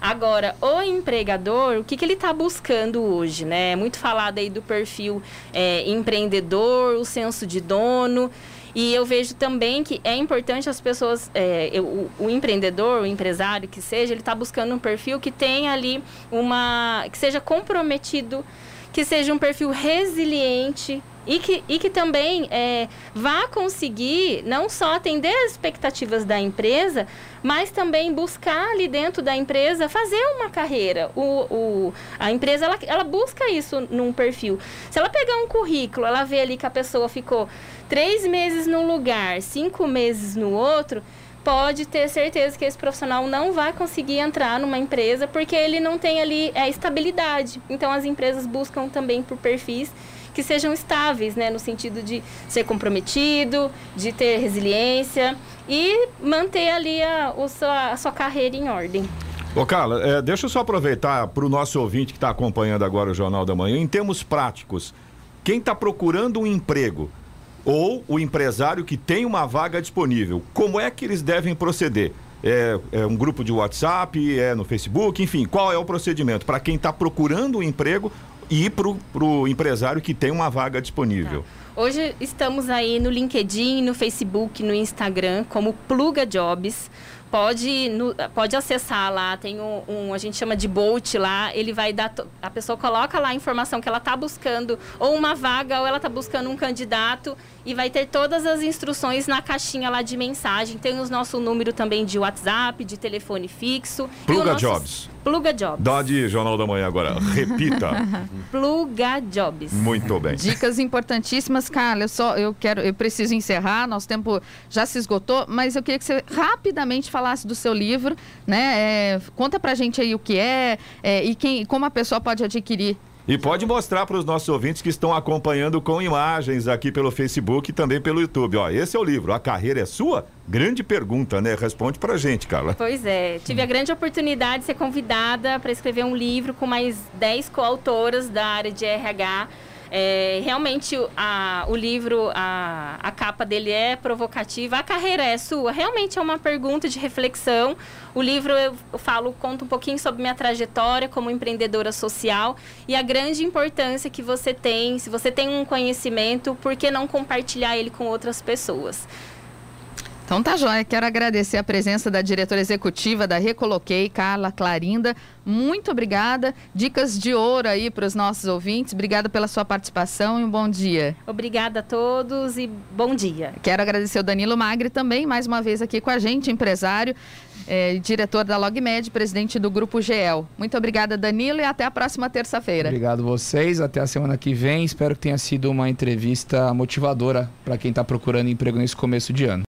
Agora, 0.00 0.56
o 0.62 0.80
empregador, 0.80 1.78
o 1.78 1.84
que, 1.84 1.96
que 1.96 2.04
ele 2.04 2.14
está 2.14 2.32
buscando 2.32 3.02
hoje, 3.02 3.44
né? 3.44 3.72
É 3.72 3.76
muito 3.76 3.98
falado 3.98 4.38
aí 4.38 4.48
do 4.48 4.62
perfil 4.62 5.22
é, 5.52 5.88
empreendedor, 5.90 6.96
o 6.96 7.04
senso 7.04 7.46
de 7.46 7.60
dono. 7.60 8.30
E 8.74 8.94
eu 8.94 9.04
vejo 9.04 9.34
também 9.34 9.82
que 9.82 10.00
é 10.02 10.14
importante 10.14 10.70
as 10.70 10.80
pessoas, 10.80 11.30
é, 11.34 11.68
eu, 11.72 12.08
o, 12.18 12.30
empreendedor, 12.30 13.02
o 13.02 13.06
empresário 13.06 13.68
que 13.68 13.82
seja, 13.82 14.14
ele 14.14 14.20
está 14.20 14.34
buscando 14.34 14.74
um 14.74 14.78
perfil 14.78 15.20
que 15.20 15.30
tenha 15.30 15.72
ali 15.72 16.02
uma. 16.30 17.04
que 17.10 17.18
seja 17.18 17.40
comprometido, 17.40 18.44
que 18.92 19.04
seja 19.04 19.34
um 19.34 19.38
perfil 19.38 19.70
resiliente, 19.70 21.02
e 21.26 21.38
que, 21.38 21.62
e 21.68 21.78
que 21.78 21.90
também 21.90 22.48
é, 22.50 22.88
vá 23.14 23.46
conseguir 23.48 24.42
não 24.44 24.68
só 24.68 24.94
atender 24.94 25.34
as 25.44 25.52
expectativas 25.52 26.24
da 26.24 26.38
empresa, 26.40 27.06
mas 27.42 27.70
também 27.70 28.12
buscar 28.12 28.70
ali 28.70 28.88
dentro 28.88 29.22
da 29.22 29.36
empresa 29.36 29.88
fazer 29.88 30.22
uma 30.36 30.50
carreira. 30.50 31.10
O, 31.14 31.22
o, 31.22 31.94
a 32.18 32.30
empresa 32.30 32.64
ela, 32.64 32.78
ela 32.86 33.04
busca 33.04 33.50
isso 33.50 33.86
num 33.90 34.12
perfil. 34.12 34.58
Se 34.90 34.98
ela 34.98 35.08
pegar 35.08 35.36
um 35.36 35.46
currículo, 35.46 36.06
ela 36.06 36.24
vê 36.24 36.40
ali 36.40 36.56
que 36.56 36.66
a 36.66 36.70
pessoa 36.70 37.08
ficou 37.08 37.48
três 37.88 38.26
meses 38.26 38.66
num 38.66 38.86
lugar, 38.86 39.42
cinco 39.42 39.86
meses 39.86 40.36
no 40.36 40.52
outro, 40.52 41.02
pode 41.44 41.86
ter 41.86 42.08
certeza 42.08 42.58
que 42.58 42.64
esse 42.64 42.76
profissional 42.76 43.26
não 43.26 43.52
vai 43.52 43.72
conseguir 43.72 44.18
entrar 44.18 44.58
numa 44.60 44.78
empresa 44.78 45.26
porque 45.26 45.56
ele 45.56 45.80
não 45.80 45.98
tem 45.98 46.20
ali 46.20 46.50
é, 46.54 46.68
estabilidade. 46.68 47.60
Então 47.68 47.90
as 47.90 48.04
empresas 48.04 48.46
buscam 48.46 48.88
também 48.88 49.22
por 49.22 49.36
perfis 49.36 49.90
que 50.32 50.42
sejam 50.42 50.72
estáveis, 50.72 51.34
né, 51.34 51.50
no 51.50 51.58
sentido 51.58 52.02
de 52.02 52.22
ser 52.48 52.64
comprometido, 52.64 53.70
de 53.96 54.12
ter 54.12 54.38
resiliência 54.38 55.36
e 55.68 56.08
manter 56.22 56.70
ali 56.70 57.02
a, 57.02 57.30
a, 57.30 57.48
sua, 57.48 57.90
a 57.92 57.96
sua 57.96 58.12
carreira 58.12 58.56
em 58.56 58.68
ordem. 58.68 59.08
Ô 59.54 59.66
Carla, 59.66 60.00
é, 60.02 60.22
deixa 60.22 60.46
eu 60.46 60.50
só 60.50 60.60
aproveitar 60.60 61.26
para 61.28 61.44
o 61.44 61.48
nosso 61.48 61.80
ouvinte 61.80 62.12
que 62.12 62.16
está 62.16 62.30
acompanhando 62.30 62.84
agora 62.84 63.10
o 63.10 63.14
Jornal 63.14 63.44
da 63.44 63.54
Manhã, 63.54 63.76
em 63.76 63.86
termos 63.86 64.22
práticos, 64.22 64.94
quem 65.42 65.58
está 65.58 65.74
procurando 65.74 66.40
um 66.40 66.46
emprego 66.46 67.10
ou 67.64 68.04
o 68.06 68.18
empresário 68.18 68.84
que 68.84 68.96
tem 68.96 69.26
uma 69.26 69.46
vaga 69.46 69.80
disponível, 69.80 70.42
como 70.54 70.78
é 70.78 70.90
que 70.90 71.04
eles 71.04 71.20
devem 71.20 71.54
proceder? 71.54 72.12
É, 72.42 72.78
é, 72.92 73.04
um 73.04 73.16
grupo 73.16 73.44
de 73.44 73.52
WhatsApp, 73.52 74.38
é 74.38 74.54
no 74.54 74.64
Facebook, 74.64 75.22
enfim, 75.22 75.44
qual 75.44 75.70
é 75.70 75.76
o 75.76 75.84
procedimento 75.84 76.46
para 76.46 76.58
quem 76.58 76.76
está 76.76 76.90
procurando 76.90 77.58
um 77.58 77.62
emprego 77.62 78.10
e 78.50 78.68
para 78.68 78.88
o 79.24 79.46
empresário 79.46 80.02
que 80.02 80.12
tem 80.12 80.30
uma 80.30 80.50
vaga 80.50 80.80
disponível. 80.80 81.42
Tá. 81.42 81.82
Hoje 81.82 82.14
estamos 82.20 82.68
aí 82.68 82.98
no 82.98 83.08
LinkedIn, 83.08 83.82
no 83.82 83.94
Facebook, 83.94 84.62
no 84.62 84.74
Instagram, 84.74 85.44
como 85.48 85.72
Pluga 85.86 86.26
Jobs 86.26 86.90
pode, 87.30 87.88
no, 87.90 88.14
pode 88.34 88.56
acessar 88.56 89.12
lá, 89.12 89.36
tem 89.36 89.60
um, 89.60 89.82
um, 89.88 90.14
a 90.14 90.18
gente 90.18 90.36
chama 90.36 90.56
de 90.56 90.66
Bolt 90.66 91.14
lá, 91.14 91.54
ele 91.54 91.72
vai 91.72 91.92
dar, 91.92 92.12
a 92.42 92.50
pessoa 92.50 92.76
coloca 92.76 93.18
lá 93.20 93.28
a 93.28 93.34
informação 93.34 93.80
que 93.80 93.88
ela 93.88 93.98
está 93.98 94.16
buscando, 94.16 94.78
ou 94.98 95.14
uma 95.14 95.34
vaga, 95.34 95.80
ou 95.80 95.86
ela 95.86 95.98
está 95.98 96.08
buscando 96.08 96.50
um 96.50 96.56
candidato, 96.56 97.36
e 97.64 97.72
vai 97.72 97.88
ter 97.88 98.06
todas 98.06 98.44
as 98.44 98.62
instruções 98.62 99.26
na 99.26 99.40
caixinha 99.40 99.88
lá 99.88 100.02
de 100.02 100.16
mensagem. 100.16 100.76
Tem 100.76 100.98
o 100.98 101.08
nosso 101.08 101.38
número 101.38 101.72
também 101.72 102.04
de 102.04 102.18
WhatsApp, 102.18 102.84
de 102.84 102.96
telefone 102.98 103.46
fixo. 103.46 104.10
Pluga 104.26 104.54
Jobs. 104.54 105.08
Pluga 105.22 105.52
Jobs. 105.52 105.82
Dá 105.82 106.02
de 106.02 106.28
Jornal 106.28 106.56
da 106.56 106.66
Manhã 106.66 106.86
agora. 106.86 107.18
Repita. 107.18 107.90
Pluga 108.50 109.20
Jobs. 109.20 109.72
Muito 109.72 110.18
bem. 110.18 110.34
Dicas 110.36 110.78
importantíssimas, 110.78 111.68
Carla. 111.68 112.04
Eu 112.04 112.08
só 112.08 112.36
eu 112.36 112.54
quero, 112.58 112.80
eu 112.80 112.94
preciso 112.94 113.34
encerrar. 113.34 113.86
Nosso 113.86 114.08
tempo 114.08 114.40
já 114.68 114.86
se 114.86 114.98
esgotou, 114.98 115.44
mas 115.48 115.76
eu 115.76 115.82
queria 115.82 115.98
que 115.98 116.04
você 116.04 116.24
rapidamente 116.32 117.10
falasse 117.10 117.46
do 117.46 117.54
seu 117.54 117.74
livro, 117.74 118.16
né? 118.46 118.74
É, 118.78 119.20
conta 119.36 119.60
pra 119.60 119.74
gente 119.74 120.00
aí 120.00 120.14
o 120.14 120.18
que 120.18 120.38
é, 120.38 120.78
é 121.02 121.24
e 121.24 121.34
quem, 121.34 121.64
como 121.64 121.84
a 121.84 121.90
pessoa 121.90 122.20
pode 122.20 122.42
adquirir 122.42 122.96
e 123.30 123.38
pode 123.38 123.64
mostrar 123.64 124.06
para 124.06 124.16
os 124.16 124.24
nossos 124.24 124.48
ouvintes 124.48 124.82
que 124.82 124.88
estão 124.88 125.14
acompanhando 125.14 125.80
com 125.80 126.02
imagens 126.02 126.66
aqui 126.66 126.90
pelo 126.90 127.12
Facebook 127.12 127.70
e 127.70 127.72
também 127.72 128.00
pelo 128.00 128.20
YouTube. 128.20 128.56
Ó, 128.56 128.68
esse 128.68 128.96
é 128.96 128.98
o 128.98 129.04
livro. 129.04 129.32
A 129.32 129.38
carreira 129.38 129.78
é 129.78 129.86
sua? 129.86 130.26
Grande 130.48 130.82
pergunta, 130.82 131.40
né? 131.40 131.54
Responde 131.54 131.96
para 131.96 132.14
a 132.14 132.16
gente, 132.16 132.48
Carla. 132.48 132.74
Pois 132.74 133.06
é. 133.06 133.38
Tive 133.44 133.62
a 133.62 133.66
grande 133.66 133.92
oportunidade 133.92 134.60
de 134.60 134.64
ser 134.64 134.74
convidada 134.74 135.60
para 135.60 135.70
escrever 135.70 136.04
um 136.04 136.16
livro 136.16 136.52
com 136.52 136.66
mais 136.66 136.98
10 137.20 137.50
coautoras 137.50 138.28
da 138.28 138.44
área 138.44 138.72
de 138.72 138.84
RH 138.84 139.46
é, 139.90 140.40
realmente 140.44 140.96
a, 141.16 141.64
o 141.68 141.74
livro, 141.74 142.30
a, 142.34 142.96
a 143.02 143.10
capa 143.10 143.44
dele 143.44 143.70
é 143.70 143.96
provocativa. 143.96 144.76
A 144.76 144.82
carreira 144.82 145.24
é 145.24 145.36
sua? 145.36 145.72
Realmente 145.72 146.18
é 146.18 146.22
uma 146.22 146.38
pergunta 146.38 146.88
de 146.88 146.98
reflexão. 146.98 147.76
O 148.14 148.22
livro 148.22 148.52
eu, 148.52 148.74
falo, 148.98 149.32
conta 149.32 149.64
um 149.64 149.68
pouquinho 149.68 149.98
sobre 149.98 150.22
minha 150.22 150.34
trajetória 150.34 151.08
como 151.08 151.30
empreendedora 151.30 151.90
social 151.90 152.56
e 152.86 152.94
a 152.94 153.02
grande 153.02 153.44
importância 153.44 154.08
que 154.08 154.22
você 154.22 154.54
tem. 154.54 154.98
Se 154.98 155.10
você 155.10 155.30
tem 155.30 155.48
um 155.48 155.64
conhecimento, 155.64 156.54
por 156.62 156.76
que 156.76 156.90
não 156.90 157.06
compartilhar 157.06 157.76
ele 157.76 157.90
com 157.90 158.06
outras 158.06 158.40
pessoas? 158.40 159.08
Então 160.30 160.44
tá 160.44 160.56
joia. 160.56 160.84
Quero 160.84 161.04
agradecer 161.04 161.56
a 161.56 161.64
presença 161.64 162.08
da 162.08 162.22
diretora 162.22 162.60
executiva 162.60 163.26
da 163.26 163.36
Recoloquei, 163.36 164.08
Carla 164.08 164.52
Clarinda. 164.52 165.16
Muito 165.44 165.90
obrigada. 165.90 166.54
Dicas 166.72 167.18
de 167.18 167.34
ouro 167.34 167.68
aí 167.68 167.90
para 167.90 168.06
os 168.06 168.14
nossos 168.14 168.44
ouvintes. 168.44 168.94
Obrigada 168.94 169.28
pela 169.28 169.48
sua 169.48 169.64
participação 169.64 170.38
e 170.38 170.44
um 170.44 170.48
bom 170.48 170.68
dia. 170.68 171.16
Obrigada 171.26 171.80
a 171.80 171.82
todos 171.82 172.56
e 172.56 172.70
bom 172.96 173.12
dia. 173.12 173.54
Quero 173.60 173.82
agradecer 173.82 174.20
o 174.20 174.22
Danilo 174.22 174.56
Magri 174.56 174.88
também, 174.88 175.26
mais 175.26 175.48
uma 175.48 175.60
vez 175.60 175.82
aqui 175.82 176.00
com 176.00 176.10
a 176.10 176.18
gente, 176.20 176.48
empresário. 176.48 177.12
É, 177.66 177.98
diretor 177.98 178.44
da 178.44 178.56
LogMed, 178.56 179.10
presidente 179.10 179.58
do 179.58 179.70
Grupo 179.70 180.00
GEL. 180.00 180.48
Muito 180.58 180.76
obrigada, 180.76 181.16
Danilo, 181.16 181.60
e 181.60 181.64
até 181.64 181.84
a 181.84 181.90
próxima 181.90 182.28
terça-feira. 182.28 182.88
Obrigado 182.88 183.22
vocês, 183.22 183.80
até 183.80 184.00
a 184.00 184.06
semana 184.06 184.36
que 184.36 184.54
vem. 184.54 184.84
Espero 184.84 185.14
que 185.14 185.20
tenha 185.20 185.38
sido 185.38 185.70
uma 185.70 185.88
entrevista 185.88 186.72
motivadora 186.72 187.50
para 187.64 187.76
quem 187.76 187.90
está 187.90 188.02
procurando 188.02 188.48
emprego 188.48 188.78
nesse 188.78 188.96
começo 188.96 189.32
de 189.32 189.44
ano. 189.44 189.58